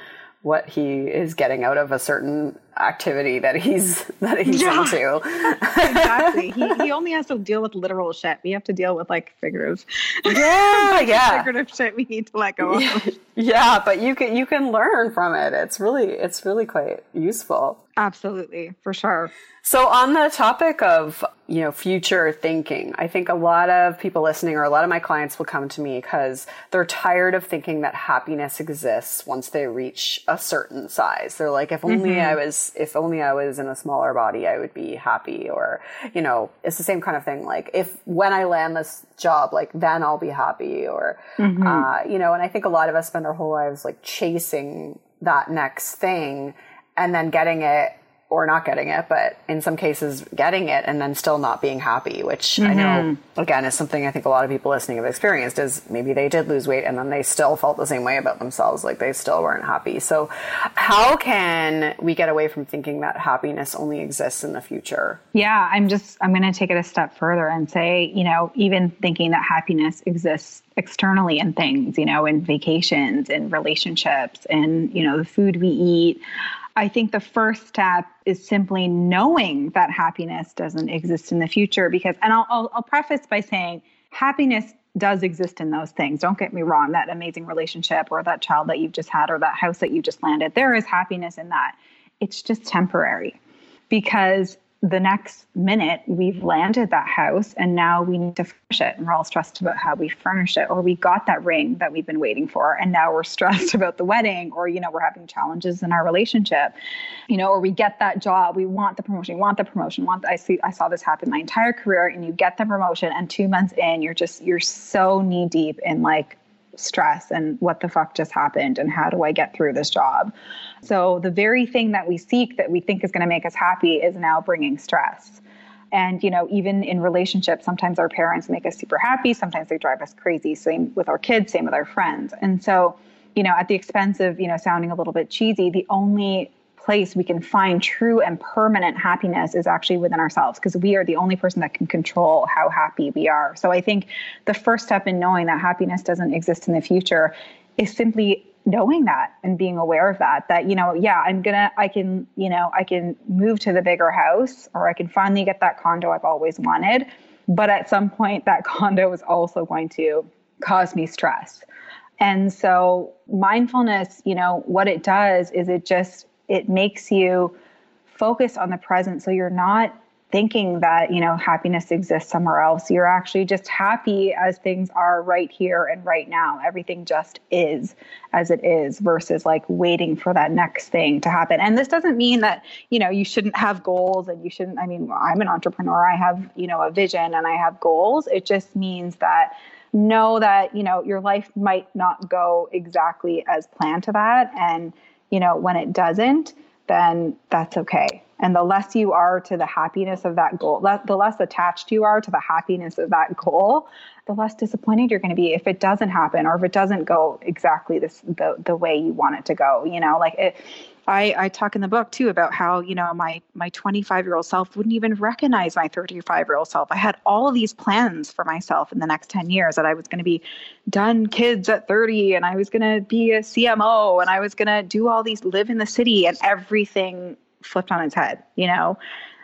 what 0.43 0.69
he 0.69 1.07
is 1.07 1.33
getting 1.33 1.63
out 1.63 1.77
of 1.77 1.91
a 1.91 1.99
certain 1.99 2.57
activity 2.79 3.39
that 3.39 3.55
he's 3.55 4.05
that 4.21 4.39
he's 4.45 4.61
yeah, 4.61 4.81
into. 4.81 5.15
exactly. 5.61 6.51
He 6.51 6.73
he 6.75 6.91
only 6.91 7.11
has 7.11 7.25
to 7.27 7.37
deal 7.37 7.61
with 7.61 7.75
literal 7.75 8.13
shit. 8.13 8.39
We 8.43 8.51
have 8.51 8.63
to 8.65 8.73
deal 8.73 8.95
with 8.95 9.09
like 9.09 9.33
figurative. 9.41 9.85
Yeah, 10.23 10.99
yeah. 11.01 11.37
Figurative 11.37 11.75
shit 11.75 11.95
we 11.95 12.05
need 12.05 12.27
to 12.27 12.37
let 12.37 12.55
go 12.55 12.77
yeah, 12.77 12.95
of. 12.95 13.09
Yeah, 13.35 13.81
but 13.83 14.01
you 14.01 14.15
can 14.15 14.35
you 14.35 14.45
can 14.45 14.71
learn 14.71 15.11
from 15.11 15.35
it. 15.35 15.53
It's 15.53 15.79
really 15.79 16.11
it's 16.11 16.45
really 16.45 16.65
quite 16.65 17.03
useful. 17.13 17.83
Absolutely, 17.97 18.73
for 18.83 18.93
sure. 18.93 19.31
So 19.63 19.87
on 19.87 20.13
the 20.13 20.29
topic 20.31 20.81
of, 20.83 21.25
you 21.47 21.61
know, 21.61 21.71
future 21.71 22.31
thinking, 22.31 22.93
I 22.97 23.07
think 23.07 23.27
a 23.27 23.33
lot 23.33 23.69
of 23.69 23.99
people 23.99 24.21
listening 24.21 24.55
or 24.55 24.63
a 24.63 24.69
lot 24.69 24.83
of 24.83 24.89
my 24.89 24.99
clients 24.99 25.37
will 25.39 25.47
come 25.47 25.67
to 25.69 25.81
me 25.81 25.99
because 25.99 26.45
they're 26.71 26.85
tired 26.85 27.33
of 27.33 27.43
thinking 27.43 27.81
that 27.81 27.95
happiness 27.95 28.59
exists 28.59 29.25
once 29.25 29.49
they 29.49 29.65
reach 29.65 30.23
a 30.27 30.37
certain 30.37 30.87
size. 30.87 31.37
They're 31.37 31.51
like, 31.51 31.71
if 31.71 31.83
only 31.83 32.11
mm-hmm. 32.11 32.29
I 32.29 32.35
was, 32.35 32.71
if 32.75 32.95
only 32.95 33.21
I 33.21 33.33
was 33.33 33.57
in 33.57 33.67
a 33.67 33.75
smaller 33.75 34.13
body, 34.13 34.45
I 34.47 34.59
would 34.59 34.75
be 34.75 34.93
happy. 34.93 35.49
Or, 35.49 35.81
you 36.13 36.21
know, 36.21 36.51
it's 36.63 36.77
the 36.77 36.83
same 36.83 37.01
kind 37.01 37.17
of 37.17 37.25
thing. 37.25 37.43
Like 37.43 37.71
if 37.73 37.97
when 38.05 38.31
I 38.31 38.43
land 38.43 38.77
this 38.77 39.07
job, 39.17 39.53
like 39.53 39.71
then 39.73 40.03
I'll 40.03 40.19
be 40.19 40.29
happy 40.29 40.87
or, 40.87 41.19
mm-hmm. 41.37 41.65
uh, 41.65 42.03
you 42.07 42.19
know, 42.19 42.33
and 42.33 42.43
I 42.43 42.47
think 42.47 42.65
a 42.65 42.69
lot 42.69 42.89
of 42.89 42.95
us 42.95 43.07
spend 43.07 43.25
our 43.25 43.33
whole 43.33 43.51
lives 43.51 43.83
like 43.83 44.03
chasing 44.03 44.99
that 45.19 45.49
next 45.49 45.95
thing 45.95 46.53
and 46.97 47.13
then 47.13 47.29
getting 47.29 47.61
it 47.61 47.93
or 48.29 48.45
not 48.45 48.65
getting 48.65 48.89
it, 48.89 49.05
but 49.07 49.39
in 49.47 49.61
some 49.61 49.77
cases 49.77 50.25
getting 50.35 50.67
it 50.67 50.83
and 50.85 50.99
then 50.99 51.15
still 51.15 51.37
not 51.37 51.61
being 51.61 51.79
happy, 51.79 52.23
which 52.23 52.57
mm-hmm. 52.57 52.71
I 52.71 52.73
know 52.73 52.83
mm-hmm. 52.83 53.39
again 53.39 53.63
is 53.63 53.73
something 53.73 54.05
I 54.05 54.11
think 54.11 54.25
a 54.25 54.29
lot 54.29 54.43
of 54.43 54.51
people 54.51 54.69
listening 54.71 54.97
have 54.97 55.05
experienced 55.05 55.57
is 55.59 55.81
maybe 55.89 56.11
they 56.11 56.27
did 56.27 56.49
lose 56.49 56.67
weight 56.67 56.83
and 56.83 56.97
then 56.97 57.09
they 57.09 57.23
still 57.23 57.55
felt 57.55 57.77
the 57.77 57.85
same 57.85 58.03
way 58.03 58.17
about 58.17 58.39
themselves, 58.39 58.83
like 58.83 58.99
they 58.99 59.13
still 59.13 59.41
weren't 59.41 59.63
happy. 59.63 59.99
So 59.99 60.27
how 60.75 61.15
can 61.15 61.95
we 62.01 62.15
get 62.15 62.27
away 62.27 62.49
from 62.49 62.65
thinking 62.65 62.99
that 62.99 63.15
happiness 63.15 63.75
only 63.75 64.01
exists 64.01 64.43
in 64.43 64.51
the 64.51 64.61
future? 64.61 65.21
Yeah, 65.31 65.69
I'm 65.71 65.87
just 65.87 66.17
I'm 66.19 66.33
gonna 66.33 66.53
take 66.53 66.69
it 66.69 66.77
a 66.77 66.83
step 66.83 67.17
further 67.17 67.47
and 67.47 67.69
say, 67.71 68.11
you 68.13 68.25
know, 68.25 68.51
even 68.55 68.89
thinking 68.89 69.31
that 69.31 69.43
happiness 69.43 70.03
exists 70.05 70.63
externally 70.75 71.39
in 71.39 71.53
things, 71.53 71.97
you 71.97 72.05
know, 72.05 72.25
in 72.25 72.41
vacations, 72.41 73.29
in 73.29 73.49
relationships, 73.51 74.45
and 74.49 74.93
you 74.93 75.03
know, 75.03 75.17
the 75.17 75.25
food 75.25 75.61
we 75.61 75.69
eat. 75.69 76.21
I 76.77 76.87
think 76.87 77.11
the 77.11 77.19
first 77.19 77.67
step 77.67 78.05
is 78.27 78.47
simply 78.47 78.87
knowing 78.87 79.71
that 79.71 79.89
happiness 79.89 80.53
doesn't 80.53 80.89
exist 80.89 81.31
in 81.31 81.39
the 81.39 81.47
future. 81.47 81.89
Because, 81.89 82.15
and 82.21 82.31
I'll, 82.31 82.45
I'll, 82.49 82.71
I'll 82.71 82.83
preface 82.83 83.25
by 83.27 83.41
saying 83.41 83.81
happiness 84.11 84.73
does 84.95 85.23
exist 85.23 85.59
in 85.59 85.71
those 85.71 85.89
things. 85.89 86.19
Don't 86.19 86.37
get 86.37 86.53
me 86.53 86.61
wrong, 86.61 86.91
that 86.91 87.09
amazing 87.09 87.47
relationship 87.47 88.09
or 88.11 88.21
that 88.21 88.41
child 88.41 88.67
that 88.67 88.77
you've 88.77 88.91
just 88.91 89.09
had 89.09 89.31
or 89.31 89.39
that 89.39 89.55
house 89.55 89.79
that 89.79 89.89
you 89.89 90.03
just 90.03 90.21
landed, 90.21 90.53
there 90.53 90.75
is 90.75 90.85
happiness 90.85 91.39
in 91.39 91.49
that. 91.49 91.75
It's 92.19 92.43
just 92.43 92.63
temporary 92.63 93.39
because 93.89 94.57
the 94.83 94.99
next 94.99 95.45
minute 95.55 96.01
we've 96.05 96.43
landed 96.43 96.91
that 96.91 97.07
house 97.07 97.55
and 97.57 97.73
now 97.73 98.03
we 98.03 98.17
need 98.17 98.35
to 98.35 98.43
furnish 98.43 98.81
it 98.81 98.95
and 98.97 99.07
we're 99.07 99.13
all 99.13 99.23
stressed 99.23 99.59
about 99.59 99.75
how 99.75 99.95
we 99.95 100.07
furnish 100.07 100.55
it 100.55 100.69
or 100.69 100.81
we 100.81 100.95
got 100.95 101.25
that 101.25 101.43
ring 101.43 101.75
that 101.79 101.91
we've 101.91 102.05
been 102.05 102.19
waiting 102.19 102.47
for 102.47 102.75
and 102.75 102.91
now 102.91 103.11
we're 103.11 103.23
stressed 103.37 103.73
about 103.73 103.97
the 103.97 104.05
wedding 104.05 104.51
or 104.51 104.67
you 104.67 104.79
know 104.79 104.91
we're 104.91 104.99
having 104.99 105.25
challenges 105.25 105.81
in 105.81 105.91
our 105.91 106.05
relationship 106.05 106.73
you 107.27 107.37
know 107.37 107.47
or 107.47 107.59
we 107.59 107.71
get 107.71 107.97
that 107.97 108.19
job 108.19 108.55
we 108.55 108.67
want 108.67 108.97
the 108.97 109.03
promotion 109.03 109.33
we 109.33 109.41
want 109.41 109.57
the 109.57 109.63
promotion 109.63 110.05
want 110.05 110.21
the, 110.21 110.29
i 110.29 110.35
see 110.35 110.59
i 110.63 110.69
saw 110.69 110.87
this 110.87 111.01
happen 111.01 111.29
my 111.29 111.39
entire 111.39 111.73
career 111.73 112.05
and 112.05 112.23
you 112.23 112.31
get 112.31 112.57
the 112.57 112.65
promotion 112.65 113.11
and 113.15 113.31
2 113.31 113.47
months 113.47 113.73
in 113.77 114.03
you're 114.03 114.13
just 114.13 114.43
you're 114.43 114.59
so 114.59 115.21
knee 115.21 115.47
deep 115.47 115.79
in 115.83 116.03
like 116.03 116.37
stress 116.79 117.31
and 117.31 117.59
what 117.59 117.79
the 117.81 117.89
fuck 117.89 118.15
just 118.15 118.31
happened 118.31 118.77
and 118.77 118.89
how 118.91 119.09
do 119.09 119.23
I 119.23 119.31
get 119.31 119.53
through 119.53 119.73
this 119.73 119.89
job. 119.89 120.33
So 120.81 121.19
the 121.19 121.31
very 121.31 121.65
thing 121.65 121.91
that 121.91 122.07
we 122.07 122.17
seek 122.17 122.57
that 122.57 122.71
we 122.71 122.79
think 122.79 123.03
is 123.03 123.11
going 123.11 123.21
to 123.21 123.27
make 123.27 123.45
us 123.45 123.55
happy 123.55 123.95
is 123.95 124.15
now 124.15 124.41
bringing 124.41 124.77
stress. 124.77 125.41
And, 125.91 126.21
you 126.21 126.29
know, 126.29 126.47
even 126.51 126.83
in 126.83 126.99
relationships, 126.99 127.63
sometimes 127.63 127.97
our 127.97 128.09
parents 128.09 128.49
make 128.49 128.65
us 128.65 128.77
super 128.77 128.97
happy, 128.97 129.33
sometimes 129.33 129.69
they 129.69 129.77
drive 129.77 130.01
us 130.01 130.13
crazy. 130.13 130.53
Same 130.53 130.93
with 130.95 131.07
our 131.07 131.17
kids, 131.17 131.53
same 131.53 131.65
with 131.65 131.73
our 131.73 131.85
friends. 131.85 132.33
And 132.41 132.61
so, 132.61 132.97
you 133.35 133.43
know, 133.43 133.53
at 133.57 133.67
the 133.67 133.75
expense 133.75 134.19
of, 134.19 134.39
you 134.39 134.47
know, 134.47 134.57
sounding 134.57 134.91
a 134.91 134.95
little 134.95 135.13
bit 135.13 135.29
cheesy, 135.29 135.69
the 135.69 135.85
only 135.89 136.51
place 136.87 137.15
we 137.15 137.23
can 137.23 137.41
find 137.41 137.83
true 137.83 138.21
and 138.21 138.39
permanent 138.39 138.97
happiness 138.97 139.55
is 139.55 139.67
actually 139.67 139.97
within 139.97 140.19
ourselves 140.19 140.57
because 140.57 140.75
we 140.77 140.95
are 140.95 141.03
the 141.03 141.17
only 141.17 141.35
person 141.35 141.59
that 141.59 141.73
can 141.73 141.85
control 141.85 142.47
how 142.53 142.69
happy 142.69 143.11
we 143.11 143.27
are. 143.27 143.53
So 143.57 143.71
I 143.71 143.81
think 143.81 144.07
the 144.45 144.53
first 144.53 144.85
step 144.85 145.05
in 145.05 145.19
knowing 145.19 145.47
that 145.47 145.59
happiness 145.59 146.01
doesn't 146.01 146.33
exist 146.33 146.67
in 146.67 146.73
the 146.73 146.81
future 146.81 147.35
is 147.77 147.93
simply 147.93 148.46
knowing 148.67 149.05
that 149.05 149.33
and 149.43 149.57
being 149.57 149.77
aware 149.77 150.09
of 150.09 150.19
that 150.19 150.45
that 150.49 150.69
you 150.69 150.75
know 150.75 150.93
yeah 150.93 151.21
i'm 151.25 151.41
gonna 151.41 151.71
i 151.77 151.87
can 151.87 152.27
you 152.35 152.49
know 152.49 152.69
i 152.77 152.83
can 152.83 153.15
move 153.29 153.57
to 153.59 153.71
the 153.71 153.81
bigger 153.81 154.11
house 154.11 154.67
or 154.73 154.89
i 154.89 154.93
can 154.93 155.07
finally 155.07 155.45
get 155.45 155.61
that 155.61 155.79
condo 155.81 156.11
i've 156.11 156.25
always 156.25 156.59
wanted. 156.59 157.05
But 157.47 157.69
at 157.69 157.89
some 157.89 158.09
point 158.09 158.43
that 158.43 158.63
condo 158.75 159.11
is 159.13 159.21
also 159.21 159.65
going 159.65 159.87
to 159.89 160.29
cause 160.59 160.95
me 160.95 161.05
stress. 161.05 161.63
And 162.19 162.51
so 162.51 163.13
mindfulness 163.31 164.21
you 164.25 164.35
know 164.35 164.63
what 164.65 164.87
it 164.87 165.01
does 165.01 165.49
is 165.51 165.69
it 165.69 165.85
just 165.85 166.27
it 166.49 166.67
makes 166.67 167.09
you 167.09 167.57
focus 168.05 168.57
on 168.57 168.69
the 168.69 168.77
present. 168.77 169.23
So 169.23 169.31
you're 169.31 169.49
not 169.49 169.97
thinking 170.31 170.81
that 170.81 171.13
you 171.13 171.21
know 171.21 171.37
happiness 171.37 171.91
exists 171.91 172.29
somewhere 172.29 172.59
else. 172.59 172.91
You're 172.91 173.05
actually 173.05 173.45
just 173.45 173.67
happy 173.67 174.33
as 174.33 174.57
things 174.57 174.89
are 174.95 175.21
right 175.21 175.51
here 175.51 175.85
and 175.85 176.03
right 176.05 176.27
now. 176.29 176.59
Everything 176.65 177.05
just 177.05 177.39
is 177.51 177.95
as 178.33 178.51
it 178.51 178.63
is 178.63 178.99
versus 178.99 179.45
like 179.45 179.63
waiting 179.67 180.15
for 180.15 180.33
that 180.33 180.51
next 180.51 180.89
thing 180.89 181.21
to 181.21 181.29
happen. 181.29 181.59
And 181.59 181.77
this 181.77 181.87
doesn't 181.87 182.17
mean 182.17 182.41
that 182.41 182.63
you 182.89 182.99
know 182.99 183.09
you 183.09 183.23
shouldn't 183.23 183.55
have 183.55 183.83
goals 183.83 184.27
and 184.27 184.43
you 184.43 184.49
shouldn't 184.49 184.79
i 184.79 184.85
mean 184.85 185.09
i'm 185.11 185.41
an 185.41 185.47
entrepreneur. 185.47 186.05
I 186.05 186.15
have 186.15 186.49
you 186.55 186.67
know 186.67 186.81
a 186.81 186.91
vision 186.91 187.33
and 187.33 187.47
i 187.47 187.55
have 187.55 187.79
goals. 187.79 188.27
It 188.27 188.45
just 188.45 188.75
means 188.75 189.17
that 189.17 189.53
know 189.93 190.39
that 190.39 190.75
you 190.75 190.83
know 190.83 191.03
your 191.03 191.21
life 191.21 191.49
might 191.55 191.93
not 191.95 192.29
go 192.29 192.69
exactly 192.71 193.45
as 193.47 193.67
planned 193.67 194.03
to 194.03 194.11
that. 194.11 194.51
And 194.57 194.93
you 195.29 195.39
know, 195.39 195.57
when 195.57 195.75
it 195.75 195.93
doesn't, 195.93 196.53
then 196.87 197.35
that's 197.49 197.77
okay. 197.77 198.23
And 198.39 198.55
the 198.55 198.63
less 198.63 198.95
you 198.95 199.13
are 199.13 199.39
to 199.41 199.57
the 199.57 199.65
happiness 199.65 200.23
of 200.23 200.35
that 200.35 200.59
goal, 200.59 200.79
the 201.05 201.15
less 201.15 201.39
attached 201.39 201.91
you 201.91 202.03
are 202.03 202.21
to 202.21 202.29
the 202.29 202.39
happiness 202.39 202.97
of 202.97 203.09
that 203.09 203.35
goal, 203.35 203.87
the 204.27 204.33
less 204.33 204.53
disappointed 204.53 205.09
you're 205.09 205.19
going 205.19 205.31
to 205.31 205.35
be 205.35 205.53
if 205.53 205.65
it 205.65 205.79
doesn't 205.79 206.09
happen 206.09 206.45
or 206.45 206.55
if 206.55 206.63
it 206.63 206.71
doesn't 206.71 207.05
go 207.05 207.39
exactly 207.41 207.97
this 207.97 208.21
the 208.21 208.55
the 208.63 208.75
way 208.75 208.95
you 208.95 209.13
want 209.13 209.39
it 209.39 209.45
to 209.45 209.55
go. 209.55 209.83
You 209.85 209.99
know, 209.99 210.17
like 210.19 210.35
it. 210.37 210.55
I, 211.09 211.33
I 211.37 211.47
talk 211.47 211.73
in 211.73 211.81
the 211.81 211.87
book 211.87 212.11
too 212.11 212.27
about 212.27 212.53
how 212.53 212.81
you 212.81 212.93
know 212.93 213.13
my 213.13 213.41
my 213.53 213.69
25 213.69 214.25
year 214.25 214.35
old 214.35 214.45
self 214.45 214.75
wouldn't 214.75 214.93
even 214.93 215.13
recognize 215.15 215.75
my 215.77 215.87
35 215.87 216.47
year 216.47 216.57
old 216.57 216.67
self. 216.67 216.91
I 216.91 216.97
had 216.97 217.15
all 217.25 217.47
of 217.47 217.53
these 217.53 217.73
plans 217.73 218.29
for 218.29 218.43
myself 218.43 218.91
in 218.91 218.99
the 218.99 219.07
next 219.07 219.29
10 219.29 219.49
years 219.49 219.77
that 219.77 219.85
I 219.85 219.93
was 219.93 220.07
going 220.07 220.19
to 220.19 220.25
be 220.25 220.41
done 220.89 221.27
kids 221.27 221.69
at 221.69 221.87
30 221.87 222.35
and 222.35 222.45
I 222.45 222.57
was 222.57 222.69
going 222.69 222.81
to 222.81 222.99
be 223.07 223.31
a 223.31 223.39
CMO 223.39 224.19
and 224.19 224.29
I 224.29 224.41
was 224.41 224.53
going 224.53 224.67
to 224.67 224.83
do 224.83 225.07
all 225.07 225.23
these 225.23 225.45
live 225.45 225.69
in 225.69 225.77
the 225.77 225.85
city 225.85 226.27
and 226.27 226.37
everything 226.43 227.37
flipped 227.67 227.91
on 227.91 228.01
its 228.01 228.15
head. 228.15 228.43
You 228.55 228.67
know, 228.67 228.97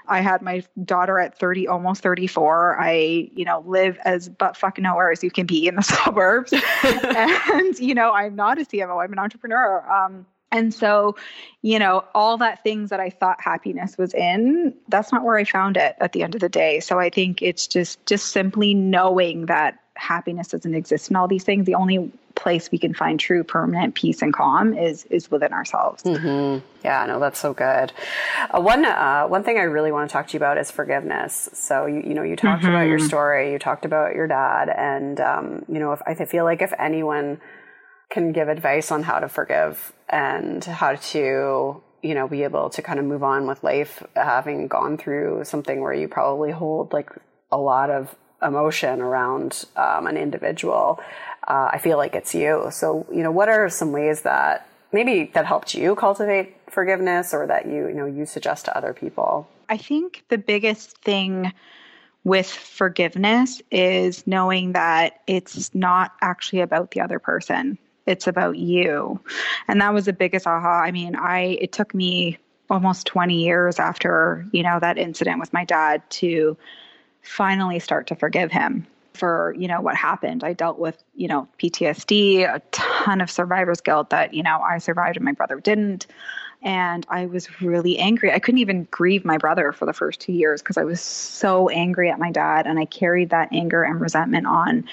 I 0.07 0.21
had 0.21 0.41
my 0.41 0.63
daughter 0.83 1.19
at 1.19 1.37
30, 1.37 1.67
almost 1.67 2.01
34. 2.01 2.79
I, 2.79 3.29
you 3.33 3.45
know, 3.45 3.63
live 3.65 3.97
as 4.03 4.29
but 4.29 4.57
fuck 4.57 4.77
nowhere 4.77 5.11
as 5.11 5.23
you 5.23 5.31
can 5.31 5.45
be 5.45 5.67
in 5.67 5.75
the 5.75 5.81
suburbs. 6.05 6.53
and, 6.83 7.79
you 7.79 7.95
know, 7.95 8.11
I'm 8.11 8.35
not 8.35 8.59
a 8.59 8.65
CMO, 8.65 9.03
I'm 9.03 9.13
an 9.13 9.19
entrepreneur. 9.19 9.89
Um, 9.89 10.25
and 10.51 10.71
so, 10.71 11.15
you 11.63 11.79
know, 11.79 12.05
all 12.13 12.37
that 12.37 12.63
things 12.63 12.91
that 12.91 12.99
I 12.99 13.09
thought 13.09 13.41
happiness 13.41 13.97
was 13.97 14.13
in, 14.13 14.75
that's 14.87 15.11
not 15.11 15.23
where 15.23 15.35
I 15.35 15.45
found 15.45 15.77
it 15.77 15.95
at 15.99 16.11
the 16.11 16.21
end 16.21 16.35
of 16.35 16.41
the 16.41 16.49
day. 16.49 16.79
So 16.79 16.99
I 16.99 17.09
think 17.09 17.41
it's 17.41 17.65
just 17.65 18.05
just 18.05 18.27
simply 18.27 18.75
knowing 18.75 19.47
that 19.47 19.79
happiness 19.95 20.49
doesn't 20.49 20.75
exist 20.75 21.09
in 21.09 21.15
all 21.15 21.27
these 21.27 21.43
things. 21.43 21.65
The 21.65 21.73
only 21.73 22.11
place 22.35 22.71
we 22.71 22.77
can 22.77 22.93
find 22.93 23.19
true 23.19 23.43
permanent 23.43 23.95
peace 23.95 24.21
and 24.21 24.33
calm 24.33 24.73
is 24.73 25.05
is 25.05 25.29
within 25.29 25.53
ourselves. 25.53 26.03
Mm-hmm. 26.03 26.65
Yeah, 26.83 27.05
no, 27.05 27.19
that's 27.19 27.39
so 27.39 27.53
good. 27.53 27.93
Uh, 28.49 28.61
one 28.61 28.85
uh, 28.85 29.25
one 29.27 29.43
thing 29.43 29.57
I 29.57 29.63
really 29.63 29.91
want 29.91 30.09
to 30.09 30.13
talk 30.13 30.27
to 30.27 30.33
you 30.33 30.37
about 30.37 30.57
is 30.57 30.71
forgiveness. 30.71 31.49
So 31.53 31.85
you 31.85 32.01
you 32.01 32.13
know 32.13 32.23
you 32.23 32.35
talked 32.35 32.63
mm-hmm. 32.63 32.71
about 32.71 32.87
your 32.87 32.97
mm-hmm. 32.97 33.07
story, 33.07 33.51
you 33.51 33.59
talked 33.59 33.85
about 33.85 34.15
your 34.15 34.27
dad, 34.27 34.69
and 34.69 35.19
um, 35.19 35.65
you 35.67 35.79
know 35.79 35.91
if 35.93 36.01
I 36.05 36.13
feel 36.25 36.43
like 36.43 36.61
if 36.61 36.73
anyone 36.77 37.39
can 38.09 38.31
give 38.31 38.47
advice 38.47 38.91
on 38.91 39.03
how 39.03 39.19
to 39.19 39.27
forgive 39.27 39.93
and 40.09 40.63
how 40.63 40.95
to 40.95 41.81
you 42.01 42.13
know 42.13 42.27
be 42.27 42.43
able 42.43 42.69
to 42.69 42.81
kind 42.81 42.99
of 42.99 43.05
move 43.05 43.23
on 43.23 43.47
with 43.47 43.63
life, 43.63 44.03
having 44.15 44.67
gone 44.67 44.97
through 44.97 45.43
something 45.45 45.81
where 45.81 45.93
you 45.93 46.07
probably 46.07 46.51
hold 46.51 46.93
like 46.93 47.09
a 47.51 47.57
lot 47.57 47.89
of 47.89 48.15
emotion 48.41 49.01
around 49.01 49.65
um, 49.75 50.05
an 50.07 50.17
individual 50.17 50.99
uh, 51.47 51.69
I 51.71 51.77
feel 51.77 51.97
like 51.97 52.15
it's 52.15 52.33
you. 52.33 52.67
So, 52.71 53.05
you 53.11 53.23
know, 53.23 53.31
what 53.31 53.49
are 53.49 53.69
some 53.69 53.91
ways 53.91 54.21
that 54.21 54.67
maybe 54.91 55.31
that 55.33 55.45
helped 55.45 55.73
you 55.73 55.95
cultivate 55.95 56.55
forgiveness 56.69 57.33
or 57.33 57.47
that 57.47 57.65
you, 57.65 57.87
you 57.87 57.93
know, 57.93 58.05
you 58.05 58.25
suggest 58.25 58.65
to 58.65 58.77
other 58.77 58.93
people? 58.93 59.49
I 59.69 59.77
think 59.77 60.23
the 60.29 60.37
biggest 60.37 60.97
thing 60.99 61.53
with 62.23 62.49
forgiveness 62.49 63.61
is 63.71 64.25
knowing 64.25 64.73
that 64.73 65.21
it's 65.27 65.73
not 65.75 66.13
actually 66.21 66.61
about 66.61 66.91
the 66.91 67.01
other 67.01 67.19
person. 67.19 67.77
It's 68.05 68.27
about 68.27 68.57
you. 68.57 69.19
And 69.67 69.81
that 69.81 69.93
was 69.93 70.05
the 70.05 70.13
biggest 70.13 70.47
aha. 70.47 70.81
I 70.81 70.91
mean, 70.91 71.15
I 71.15 71.57
it 71.59 71.71
took 71.71 71.93
me 71.93 72.37
almost 72.69 73.05
20 73.07 73.35
years 73.35 73.79
after, 73.79 74.45
you 74.51 74.63
know, 74.63 74.79
that 74.79 74.97
incident 74.97 75.39
with 75.39 75.53
my 75.53 75.65
dad 75.65 76.01
to 76.09 76.57
finally 77.21 77.79
start 77.79 78.07
to 78.07 78.15
forgive 78.15 78.51
him 78.51 78.87
for 79.13 79.55
you 79.57 79.67
know 79.67 79.81
what 79.81 79.95
happened. 79.95 80.43
I 80.43 80.53
dealt 80.53 80.79
with 80.79 81.03
you 81.15 81.27
know 81.27 81.47
ptsd 81.61 82.43
a 82.43 82.61
ton 82.71 83.21
of 83.21 83.29
survivor's 83.29 83.81
guilt 83.81 84.09
that 84.09 84.33
you 84.33 84.43
know 84.43 84.59
i 84.61 84.77
survived 84.77 85.17
and 85.17 85.25
my 85.25 85.31
brother 85.31 85.59
didn't. 85.59 86.07
And 86.61 87.05
i 87.09 87.25
was 87.25 87.61
really 87.61 87.97
angry. 87.97 88.31
I 88.31 88.39
couldn't 88.39 88.59
even 88.59 88.87
grieve 88.91 89.25
my 89.25 89.37
brother 89.37 89.71
for 89.71 89.85
the 89.85 89.93
first 89.93 90.19
two 90.19 90.33
years 90.33 90.61
because 90.61 90.77
i 90.77 90.83
was 90.83 91.01
so 91.01 91.69
angry 91.69 92.09
at 92.09 92.19
my 92.19 92.31
dad 92.31 92.67
and 92.67 92.79
i 92.79 92.85
carried 92.85 93.29
that 93.29 93.49
anger 93.51 93.83
and 93.83 93.99
resentment 94.01 94.47
on 94.47 94.85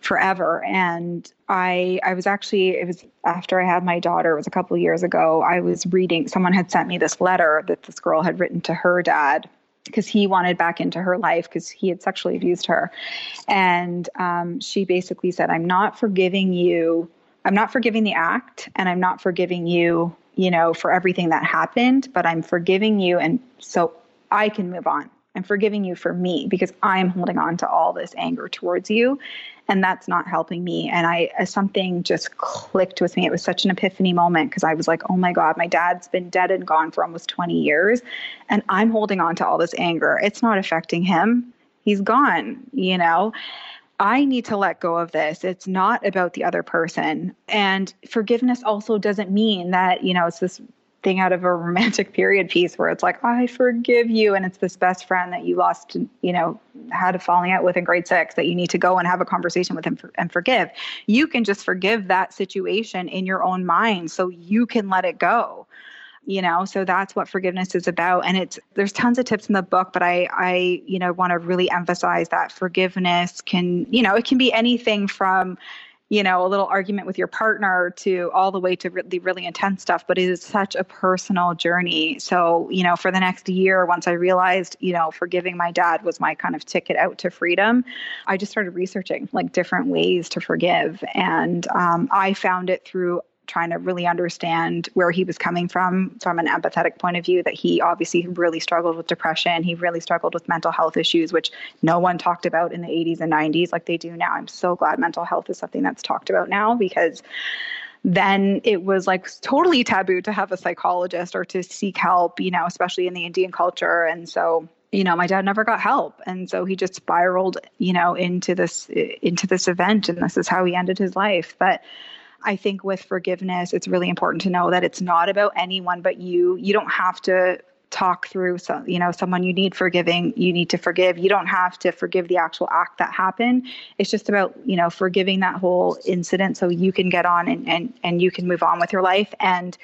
forever. 0.00 0.64
And 0.64 1.30
i 1.48 1.98
i 2.04 2.14
was 2.14 2.26
actually 2.26 2.70
it 2.70 2.86
was 2.86 3.04
after 3.24 3.60
i 3.60 3.66
had 3.66 3.84
my 3.84 3.98
daughter 3.98 4.32
it 4.32 4.36
was 4.36 4.46
a 4.46 4.50
couple 4.50 4.76
years 4.76 5.02
ago 5.02 5.42
i 5.42 5.60
was 5.60 5.86
reading 5.86 6.26
someone 6.28 6.52
had 6.52 6.70
sent 6.70 6.88
me 6.88 6.98
this 6.98 7.20
letter 7.20 7.64
that 7.68 7.84
this 7.84 8.00
girl 8.00 8.22
had 8.22 8.40
written 8.40 8.60
to 8.60 8.74
her 8.74 9.02
dad 9.02 9.48
because 9.86 10.06
he 10.06 10.26
wanted 10.26 10.58
back 10.58 10.80
into 10.80 11.00
her 11.00 11.18
life 11.18 11.48
because 11.48 11.68
he 11.68 11.88
had 11.88 12.02
sexually 12.02 12.36
abused 12.36 12.66
her. 12.66 12.90
And 13.48 14.08
um, 14.18 14.60
she 14.60 14.84
basically 14.84 15.30
said, 15.30 15.50
I'm 15.50 15.64
not 15.64 15.98
forgiving 15.98 16.52
you. 16.52 17.10
I'm 17.44 17.54
not 17.54 17.72
forgiving 17.72 18.04
the 18.04 18.14
act 18.14 18.68
and 18.76 18.88
I'm 18.88 19.00
not 19.00 19.20
forgiving 19.20 19.66
you, 19.66 20.14
you 20.34 20.50
know, 20.50 20.74
for 20.74 20.92
everything 20.92 21.28
that 21.30 21.44
happened, 21.44 22.08
but 22.12 22.26
I'm 22.26 22.42
forgiving 22.42 22.98
you. 22.98 23.18
And 23.18 23.40
so 23.58 23.92
I 24.30 24.48
can 24.48 24.70
move 24.70 24.86
on. 24.86 25.10
I'm 25.36 25.42
forgiving 25.42 25.84
you 25.84 25.94
for 25.94 26.14
me 26.14 26.46
because 26.48 26.72
I'm 26.82 27.10
holding 27.10 27.38
on 27.38 27.56
to 27.58 27.68
all 27.68 27.92
this 27.92 28.14
anger 28.16 28.48
towards 28.48 28.90
you. 28.90 29.18
And 29.68 29.82
that's 29.82 30.08
not 30.08 30.26
helping 30.26 30.64
me. 30.64 30.88
And 30.88 31.06
i 31.06 31.28
uh, 31.38 31.44
something 31.44 32.02
just 32.02 32.36
clicked 32.38 33.00
with 33.00 33.16
me. 33.16 33.26
It 33.26 33.30
was 33.32 33.42
such 33.42 33.64
an 33.64 33.70
epiphany 33.70 34.12
moment 34.12 34.50
because 34.50 34.64
i 34.64 34.74
was 34.74 34.88
like 34.88 35.02
oh 35.10 35.16
my 35.16 35.32
god 35.32 35.56
my 35.56 35.66
dad's 35.66 36.08
been 36.08 36.30
dead 36.30 36.50
and 36.50 36.66
gone 36.66 36.90
for 36.90 37.04
almost 37.04 37.28
20 37.28 37.60
years 37.60 38.00
and 38.48 38.62
i'm 38.68 38.90
holding 38.90 39.20
on 39.20 39.36
to 39.36 39.46
all 39.46 39.58
this 39.58 39.74
anger. 39.76 40.20
It's 40.22 40.42
not 40.42 40.58
affecting 40.58 41.02
him. 41.02 41.52
He's 41.84 42.00
gone 42.00 42.62
you 42.72 42.96
know? 42.96 43.32
I 43.98 44.26
need 44.26 44.44
to 44.46 44.56
let 44.56 44.80
go 44.80 44.98
of 44.98 45.12
this. 45.12 45.42
It's 45.42 45.66
not 45.66 46.06
about 46.06 46.34
the 46.34 46.44
other 46.44 46.62
person. 46.62 47.34
And 47.48 47.92
forgiveness 48.08 48.62
also 48.62 48.98
doesn't 48.98 49.30
mean 49.30 49.70
that, 49.70 50.04
you 50.04 50.12
know, 50.12 50.26
it's 50.26 50.38
this 50.38 50.60
thing 51.06 51.20
out 51.20 51.30
of 51.32 51.44
a 51.44 51.54
romantic 51.54 52.12
period 52.12 52.50
piece 52.50 52.76
where 52.76 52.88
it's 52.88 53.00
like, 53.00 53.22
I 53.22 53.46
forgive 53.46 54.10
you. 54.10 54.34
And 54.34 54.44
it's 54.44 54.58
this 54.58 54.76
best 54.76 55.06
friend 55.06 55.32
that 55.32 55.44
you 55.44 55.54
lost, 55.54 55.96
you 56.20 56.32
know, 56.32 56.58
had 56.90 57.14
a 57.14 57.20
falling 57.20 57.52
out 57.52 57.62
with 57.62 57.76
in 57.76 57.84
grade 57.84 58.08
six 58.08 58.34
that 58.34 58.46
you 58.46 58.56
need 58.56 58.70
to 58.70 58.78
go 58.78 58.98
and 58.98 59.06
have 59.06 59.20
a 59.20 59.24
conversation 59.24 59.76
with 59.76 59.84
him 59.84 59.96
and 60.16 60.32
forgive. 60.32 60.68
You 61.06 61.28
can 61.28 61.44
just 61.44 61.64
forgive 61.64 62.08
that 62.08 62.34
situation 62.34 63.06
in 63.06 63.24
your 63.24 63.44
own 63.44 63.64
mind 63.64 64.10
so 64.10 64.30
you 64.30 64.66
can 64.66 64.88
let 64.90 65.04
it 65.04 65.16
go 65.16 65.68
you 66.28 66.42
know 66.42 66.64
so 66.64 66.84
that's 66.84 67.14
what 67.14 67.28
forgiveness 67.28 67.76
is 67.76 67.86
about 67.86 68.26
and 68.26 68.36
it's 68.36 68.58
there's 68.74 68.90
tons 68.90 69.16
of 69.16 69.24
tips 69.24 69.46
in 69.46 69.52
the 69.52 69.62
book 69.62 69.92
but 69.92 70.02
i 70.02 70.28
i 70.32 70.82
you 70.84 70.98
know 70.98 71.12
want 71.12 71.30
to 71.30 71.38
really 71.38 71.70
emphasize 71.70 72.28
that 72.30 72.50
forgiveness 72.50 73.40
can 73.40 73.86
you 73.90 74.02
know 74.02 74.16
it 74.16 74.24
can 74.24 74.36
be 74.36 74.52
anything 74.52 75.06
from 75.06 75.56
you 76.08 76.22
know, 76.22 76.46
a 76.46 76.48
little 76.48 76.66
argument 76.66 77.06
with 77.06 77.18
your 77.18 77.26
partner 77.26 77.92
to 77.96 78.30
all 78.32 78.52
the 78.52 78.60
way 78.60 78.76
to 78.76 78.90
really, 78.90 79.18
really 79.18 79.44
intense 79.44 79.82
stuff, 79.82 80.06
but 80.06 80.18
it 80.18 80.28
is 80.28 80.40
such 80.40 80.76
a 80.76 80.84
personal 80.84 81.54
journey. 81.54 82.18
So, 82.20 82.68
you 82.70 82.84
know, 82.84 82.94
for 82.94 83.10
the 83.10 83.18
next 83.18 83.48
year, 83.48 83.84
once 83.84 84.06
I 84.06 84.12
realized, 84.12 84.76
you 84.78 84.92
know, 84.92 85.10
forgiving 85.10 85.56
my 85.56 85.72
dad 85.72 86.04
was 86.04 86.20
my 86.20 86.36
kind 86.36 86.54
of 86.54 86.64
ticket 86.64 86.96
out 86.96 87.18
to 87.18 87.30
freedom, 87.30 87.84
I 88.28 88.36
just 88.36 88.52
started 88.52 88.70
researching 88.70 89.28
like 89.32 89.52
different 89.52 89.88
ways 89.88 90.28
to 90.30 90.40
forgive. 90.40 91.02
And 91.14 91.66
um, 91.68 92.08
I 92.12 92.34
found 92.34 92.70
it 92.70 92.84
through 92.84 93.22
trying 93.46 93.70
to 93.70 93.78
really 93.78 94.06
understand 94.06 94.88
where 94.94 95.10
he 95.10 95.24
was 95.24 95.38
coming 95.38 95.68
from 95.68 96.18
from 96.20 96.38
an 96.38 96.46
empathetic 96.46 96.98
point 96.98 97.16
of 97.16 97.24
view 97.24 97.42
that 97.42 97.54
he 97.54 97.80
obviously 97.80 98.26
really 98.26 98.60
struggled 98.60 98.96
with 98.96 99.06
depression. 99.06 99.62
He 99.62 99.74
really 99.74 100.00
struggled 100.00 100.34
with 100.34 100.48
mental 100.48 100.72
health 100.72 100.96
issues 100.96 101.32
which 101.32 101.50
no 101.82 101.98
one 101.98 102.18
talked 102.18 102.46
about 102.46 102.72
in 102.72 102.82
the 102.82 102.88
80s 102.88 103.20
and 103.20 103.32
90s 103.32 103.72
like 103.72 103.86
they 103.86 103.96
do 103.96 104.16
now. 104.16 104.32
I'm 104.32 104.48
so 104.48 104.76
glad 104.76 104.98
mental 104.98 105.24
health 105.24 105.48
is 105.50 105.58
something 105.58 105.82
that's 105.82 106.02
talked 106.02 106.30
about 106.30 106.48
now 106.48 106.74
because 106.74 107.22
then 108.04 108.60
it 108.62 108.82
was 108.84 109.06
like 109.06 109.28
totally 109.40 109.82
taboo 109.82 110.20
to 110.22 110.32
have 110.32 110.52
a 110.52 110.56
psychologist 110.56 111.34
or 111.34 111.44
to 111.44 111.62
seek 111.62 111.98
help 111.98 112.38
you 112.40 112.52
know 112.52 112.64
especially 112.66 113.06
in 113.06 113.14
the 113.14 113.24
indian 113.24 113.52
culture. 113.52 114.04
And 114.04 114.28
so 114.28 114.68
you 114.92 115.04
know 115.04 115.16
my 115.16 115.26
dad 115.26 115.44
never 115.44 115.64
got 115.64 115.80
help. 115.80 116.20
And 116.26 116.48
so 116.48 116.64
he 116.64 116.76
just 116.76 116.94
spiraled 116.94 117.58
you 117.78 117.92
know 117.92 118.14
into 118.14 118.54
this 118.54 118.88
into 118.88 119.46
this 119.46 119.68
event. 119.68 120.08
And 120.08 120.22
this 120.22 120.36
is 120.36 120.48
how 120.48 120.64
he 120.64 120.74
ended 120.74 120.98
his 120.98 121.16
life. 121.16 121.56
But 121.58 121.82
I 122.46 122.56
think 122.56 122.84
with 122.84 123.02
forgiveness, 123.02 123.72
it's 123.72 123.88
really 123.88 124.08
important 124.08 124.40
to 124.42 124.50
know 124.50 124.70
that 124.70 124.84
it's 124.84 125.00
not 125.00 125.28
about 125.28 125.52
anyone 125.56 126.00
but 126.00 126.18
you. 126.18 126.56
You 126.56 126.72
don't 126.72 126.90
have 126.90 127.20
to 127.22 127.60
talk 127.90 128.26
through 128.26 128.58
so 128.58 128.82
you 128.84 128.98
know 128.98 129.12
someone 129.12 129.44
you 129.44 129.52
need 129.52 129.72
forgiving 129.74 130.32
you 130.36 130.52
need 130.52 130.70
to 130.70 130.78
forgive. 130.78 131.18
You 131.18 131.28
don't 131.28 131.46
have 131.46 131.78
to 131.80 131.92
forgive 131.92 132.28
the 132.28 132.36
actual 132.36 132.68
act 132.70 132.98
that 132.98 133.12
happened. 133.12 133.66
It's 133.98 134.10
just 134.10 134.28
about 134.28 134.54
you 134.64 134.76
know 134.76 134.90
forgiving 134.90 135.40
that 135.40 135.56
whole 135.56 135.98
incident 136.04 136.56
so 136.56 136.68
you 136.68 136.92
can 136.92 137.10
get 137.10 137.26
on 137.26 137.48
and 137.48 137.68
and, 137.68 137.92
and 138.02 138.22
you 138.22 138.30
can 138.30 138.46
move 138.46 138.62
on 138.62 138.80
with 138.80 138.92
your 138.92 139.02
life. 139.02 139.32
And 139.40 139.76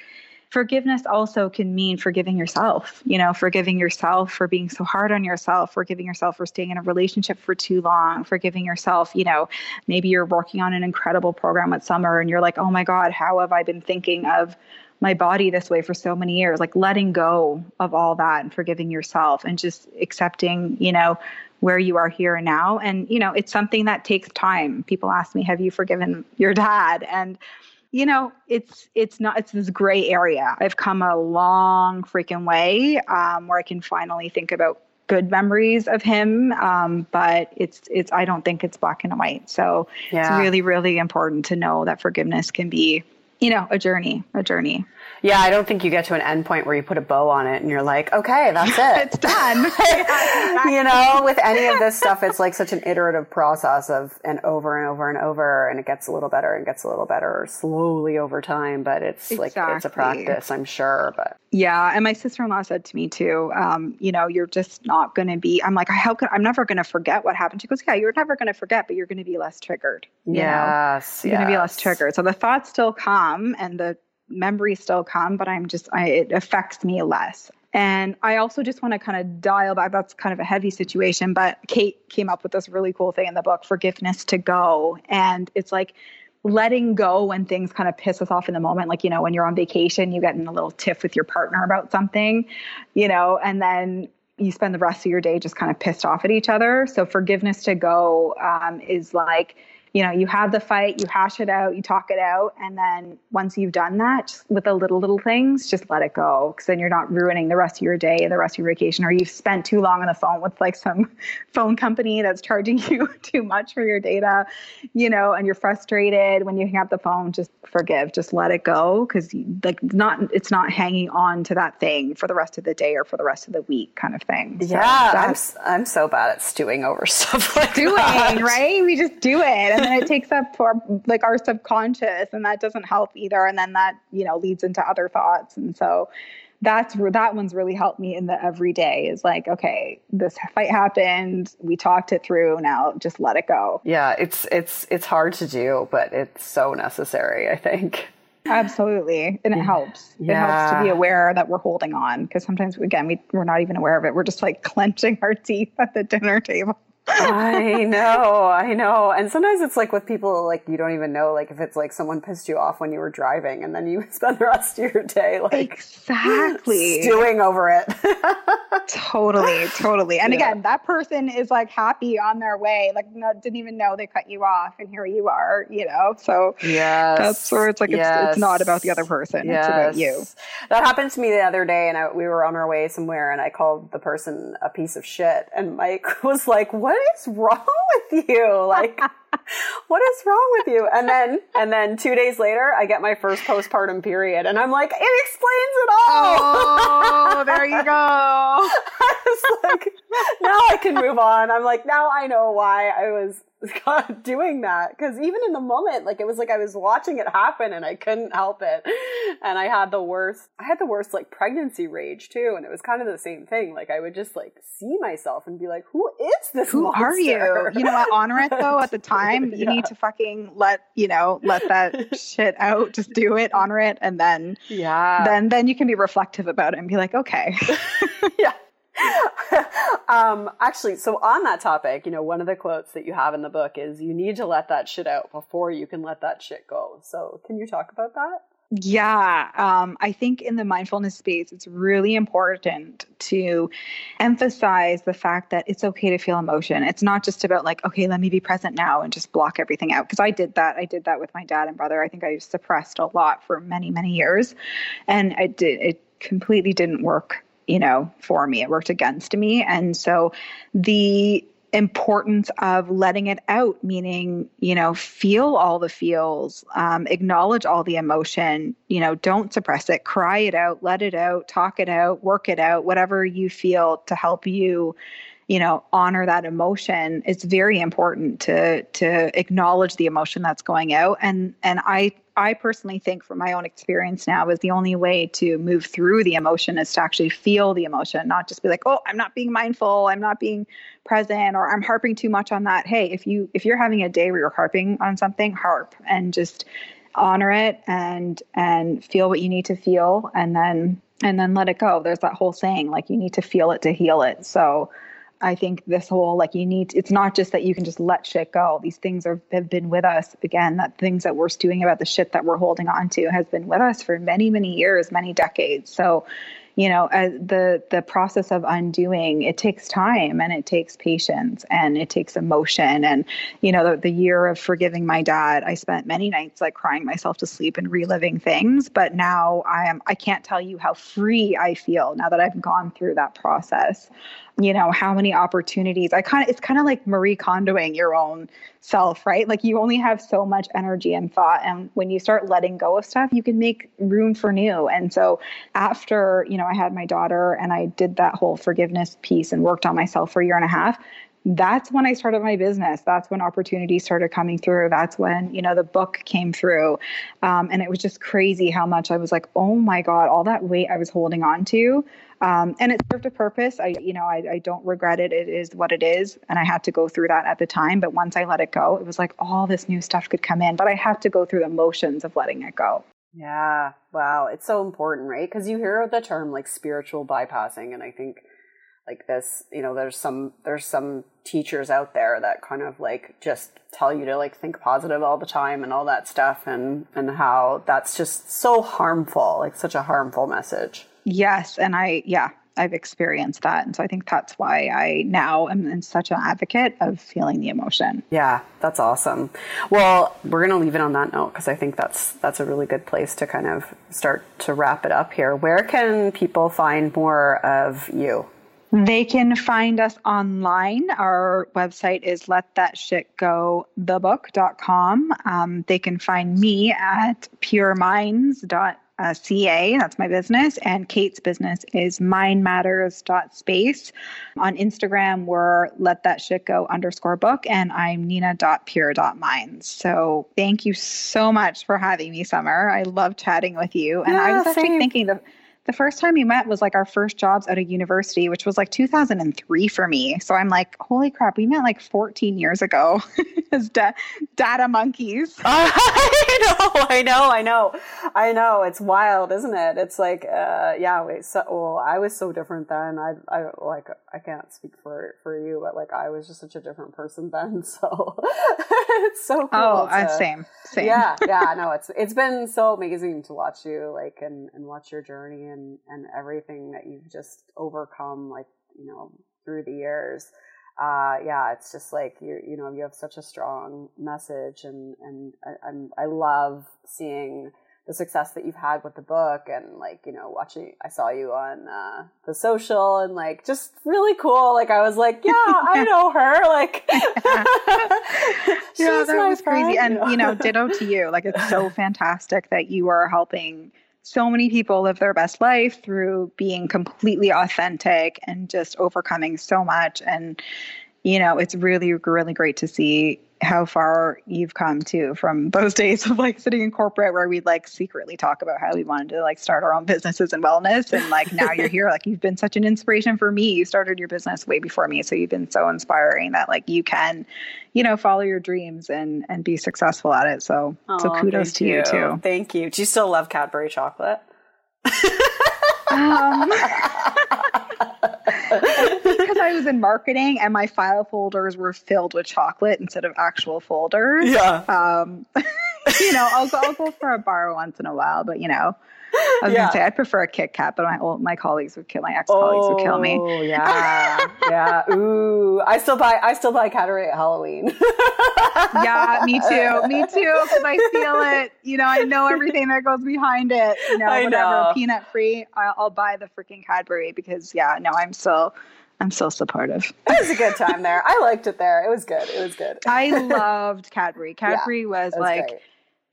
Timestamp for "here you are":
174.89-175.67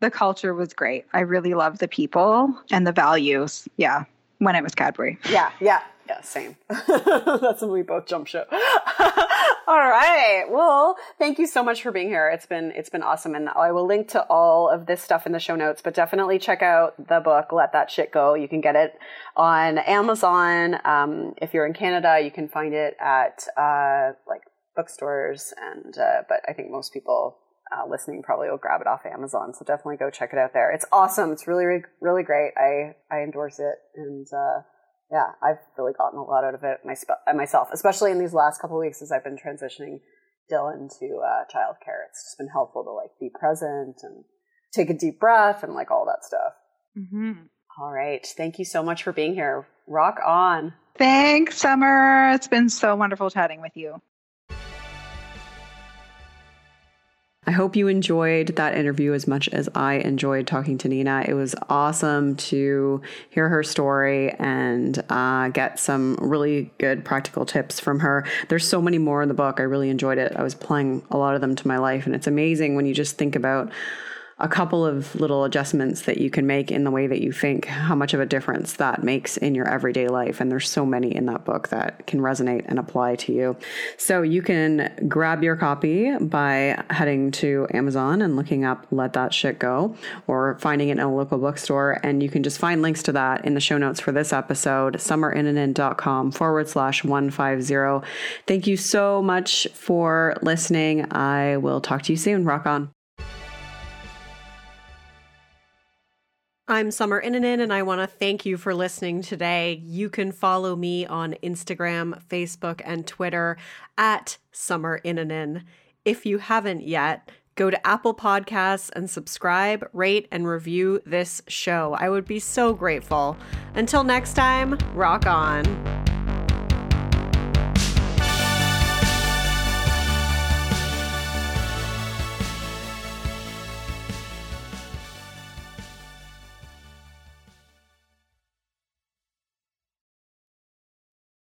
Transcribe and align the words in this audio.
the 0.01 0.11
culture 0.11 0.55
was 0.55 0.73
great. 0.73 1.07
I 1.13 1.21
really 1.21 1.55
loved 1.55 1.79
the 1.79 1.89
people 1.89 2.55
and 2.71 2.87
the 2.87 2.93
values. 2.93 3.69
Yeah, 3.77 4.05
when 4.39 4.57
it 4.57 4.63
was 4.63 4.75
Cadbury. 4.75 5.19
Yeah, 5.31 5.53
yeah, 5.61 5.83
yeah, 6.11 6.21
same. 6.23 6.57
That's 6.69 7.63
when 7.63 7.71
we 7.71 7.83
both 7.83 8.07
jump 8.07 8.27
ship. 8.27 8.49
all 8.53 8.59
right. 9.69 10.45
Well, 10.51 10.97
thank 11.21 11.39
you 11.39 11.47
so 11.47 11.63
much 11.63 11.83
for 11.83 11.93
being 11.93 12.09
here. 12.09 12.29
It's 12.35 12.47
been 12.47 12.73
it's 12.75 12.91
been 12.91 13.05
awesome, 13.05 13.37
and 13.37 13.49
I 13.49 13.71
will 13.71 13.87
link 13.87 14.09
to 14.09 14.23
all 14.25 14.69
of 14.69 14.87
this 14.87 15.01
stuff 15.01 15.25
in 15.25 15.31
the 15.31 15.39
show 15.39 15.55
notes. 15.55 15.83
But 15.83 15.95
definitely 15.95 16.41
check 16.41 16.63
out 16.63 16.97
the 16.99 17.21
book. 17.21 17.53
Let 17.53 17.73
that 17.75 17.93
shit 17.93 18.11
go. 18.11 18.35
You 18.35 18.49
can 18.49 18.61
get 18.61 18.75
it 18.75 18.99
on 19.37 19.79
Amazon. 19.79 20.79
Um, 20.85 21.35
if 21.41 21.55
you're 21.55 21.67
in 21.67 21.75
Canada, 21.75 22.19
you 22.21 22.33
can 22.33 22.49
find 22.49 22.75
it 22.75 22.97
at 23.01 23.47
uh, 23.57 24.15
like 24.29 24.43
bookstores, 24.75 25.55
and 25.63 25.97
uh, 25.97 26.23
but 26.29 26.41
I 26.49 26.55
think 26.55 26.73
most 26.73 26.93
people 26.93 27.39
uh, 27.71 27.89
listening 27.89 28.25
probably 28.25 28.51
will 28.51 28.59
grab 28.59 28.81
it 28.81 28.89
off 28.89 29.07
Amazon. 29.07 29.55
So 29.55 29.65
definitely 29.65 29.99
go 29.99 30.11
check 30.11 30.31
it 30.33 30.41
out 30.41 30.55
there. 30.55 30.73
It's 30.73 30.87
awesome. 30.91 31.31
It's 31.31 31.47
really, 31.47 31.67
really, 31.67 31.85
really 32.01 32.25
great. 32.25 32.51
I, 32.57 32.97
I 33.15 33.23
endorse 33.23 33.61
it. 33.61 33.77
And, 33.95 34.27
uh, 34.33 34.63
yeah, 35.11 35.33
I've 35.43 35.59
really 35.77 35.93
gotten 35.93 36.19
a 36.19 36.23
lot 36.23 36.45
out 36.45 36.55
of 36.55 36.63
it 36.63 36.81
myself, 37.35 37.69
especially 37.73 38.13
in 38.13 38.19
these 38.19 38.33
last 38.33 38.61
couple 38.61 38.79
weeks 38.79 39.03
as 39.03 39.11
I've 39.11 39.25
been 39.25 39.37
transitioning 39.37 40.01
Dylan 40.51 40.89
to 40.99 41.21
uh, 41.25 41.45
childcare. 41.53 42.07
It's 42.09 42.25
just 42.25 42.39
been 42.39 42.49
helpful 42.49 42.85
to 42.85 42.91
like 42.91 43.11
be 43.19 43.31
present 43.31 43.97
and 44.03 44.25
take 44.73 44.91
a 44.91 44.95
deep 44.95 45.19
breath 45.19 45.63
and 45.63 45.75
like 45.75 45.91
all 45.91 46.07
that 46.07 46.25
stuff. 46.25 46.53
Mm-hmm. 46.97 47.33
All 47.81 47.91
right. 47.91 48.27
Thank 48.37 48.59
you 48.59 48.65
so 48.65 48.83
much 48.83 49.03
for 49.03 49.13
being 49.13 49.35
here. 49.35 49.67
Rock 49.87 50.19
on. 50.25 50.75
Thanks, 50.97 51.59
Summer. 51.59 52.31
It's 52.33 52.49
been 52.49 52.69
so 52.69 52.95
wonderful 52.95 53.31
chatting 53.31 53.61
with 53.61 53.77
you. 53.77 54.01
I 57.51 57.53
hope 57.53 57.75
you 57.75 57.89
enjoyed 57.89 58.55
that 58.55 58.79
interview 58.79 59.13
as 59.13 59.27
much 59.27 59.49
as 59.49 59.69
I 59.75 59.95
enjoyed 59.95 60.47
talking 60.47 60.79
to 60.79 60.89
Nina. 60.89 61.25
It 61.27 61.35
was 61.35 61.57
awesome 61.69 62.37
to 62.37 63.03
hear 63.31 63.49
her 63.49 63.65
story 63.65 64.31
and 64.39 65.03
uh, 65.11 65.49
get 65.49 65.81
some 65.81 66.17
really 66.21 66.71
good 66.79 67.05
practical 67.05 67.45
tips 67.45 67.81
from 67.81 67.99
her. 67.99 68.25
There's 68.51 68.65
so 68.65 68.81
many 68.81 68.99
more 68.99 69.21
in 69.21 69.27
the 69.27 69.35
book. 69.35 69.59
I 69.59 69.65
really 69.65 69.91
enjoyed 69.91 70.17
it. 70.17 70.31
I 70.37 70.45
was 70.45 70.55
applying 70.55 71.03
a 71.11 71.19
lot 71.19 71.35
of 71.35 71.41
them 71.41 71.57
to 71.57 71.67
my 71.67 71.79
life, 71.79 72.07
and 72.07 72.15
it's 72.15 72.29
amazing 72.29 72.77
when 72.77 72.87
you 72.87 72.95
just 72.95 73.19
think 73.19 73.35
about 73.35 73.73
a 74.41 74.49
couple 74.49 74.85
of 74.85 75.15
little 75.15 75.45
adjustments 75.45 76.03
that 76.03 76.19
you 76.19 76.31
can 76.31 76.47
make 76.47 76.71
in 76.71 76.85
the 76.85 76.91
way 76.91 77.07
that 77.07 77.21
you 77.21 77.33
think, 77.33 77.67
how 77.67 77.95
much 77.95 78.15
of 78.15 78.21
a 78.21 78.27
difference 78.27 78.75
that 78.75 79.03
makes 79.03 79.37
in 79.37 79.55
your 79.55 79.69
everyday 79.69 80.09
life. 80.09 80.41
And 80.41 80.51
there's 80.51 80.69
so 80.69 80.87
many 80.87 81.15
in 81.15 81.27
that 81.27 81.45
book 81.45 81.69
that 81.69 82.07
can 82.07 82.21
resonate 82.21 82.65
and 82.67 82.79
apply 82.79 83.17
to 83.17 83.33
you. 83.33 83.57
So 83.97 84.23
you 84.23 84.43
can 84.43 84.93
grab 85.09 85.43
your 85.43 85.57
copy 85.57 86.17
by 86.19 86.83
heading 86.91 87.31
to 87.33 87.67
Amazon 87.73 88.23
and 88.23 88.37
looking 88.37 88.65
up 88.65 88.87
Let 88.91 89.13
That 89.13 89.35
Shit 89.35 89.59
Go 89.59 89.97
or 90.27 90.59
finding 90.59 90.89
it 90.89 90.93
in 90.93 91.01
a 91.01 91.15
local 91.15 91.39
bookstore. 91.39 92.01
And 92.03 92.23
you 92.23 92.29
can 92.29 92.43
just 92.43 92.59
find 92.59 92.83
links 92.83 93.03
to 93.05 93.13
that 93.13 93.45
in 93.45 93.55
the 93.55 93.61
show 93.61 93.79
notes 93.79 94.01
for 94.01 94.13
this 94.13 94.33
episode, 94.33 94.95
summerinnanen.com 94.95 96.33
forward 96.33 96.69
slash 96.69 97.05
150. 97.05 98.07
Thank 98.47 98.67
you 98.67 98.77
so 98.77 99.23
much 99.23 99.69
for 99.75 100.37
listening. 100.43 101.11
I 101.13 101.59
will 101.59 101.81
talk 101.81 102.03
to 102.03 102.13
you 102.13 102.17
soon. 102.17 102.45
Rock 102.45 102.67
on. 102.67 102.91
I'm 106.71 106.93
Summer 106.93 107.21
Innanen, 107.21 107.61
and 107.61 107.73
I 107.73 107.83
want 107.83 108.01
to 108.01 108.07
thank 108.07 108.47
you 108.47 108.57
for 108.57 108.73
listening 108.73 109.23
today. 109.23 109.83
You 109.85 110.09
can 110.09 110.31
follow 110.31 110.77
me 110.77 111.05
on 111.05 111.35
Instagram, 111.43 112.23
Facebook, 112.29 112.81
and 112.85 113.05
Twitter 113.05 113.57
at 113.99 114.39
Summer 114.53 115.01
Innanen. 115.05 115.65
If 116.05 116.25
you 116.25 116.39
haven't 116.39 116.87
yet, 116.87 117.33
go 117.57 117.71
to 117.71 117.87
Apple 117.87 118.15
Podcasts 118.15 118.89
and 118.95 119.11
subscribe, 119.11 119.89
rate, 119.93 120.29
and 120.31 120.47
review 120.47 121.03
this 121.05 121.43
show. 121.49 121.97
I 121.99 122.09
would 122.09 122.25
be 122.25 122.39
so 122.39 122.73
grateful. 122.73 123.37
Until 123.75 124.05
next 124.05 124.35
time, 124.35 124.79
rock 124.95 125.27
on. 125.27 125.65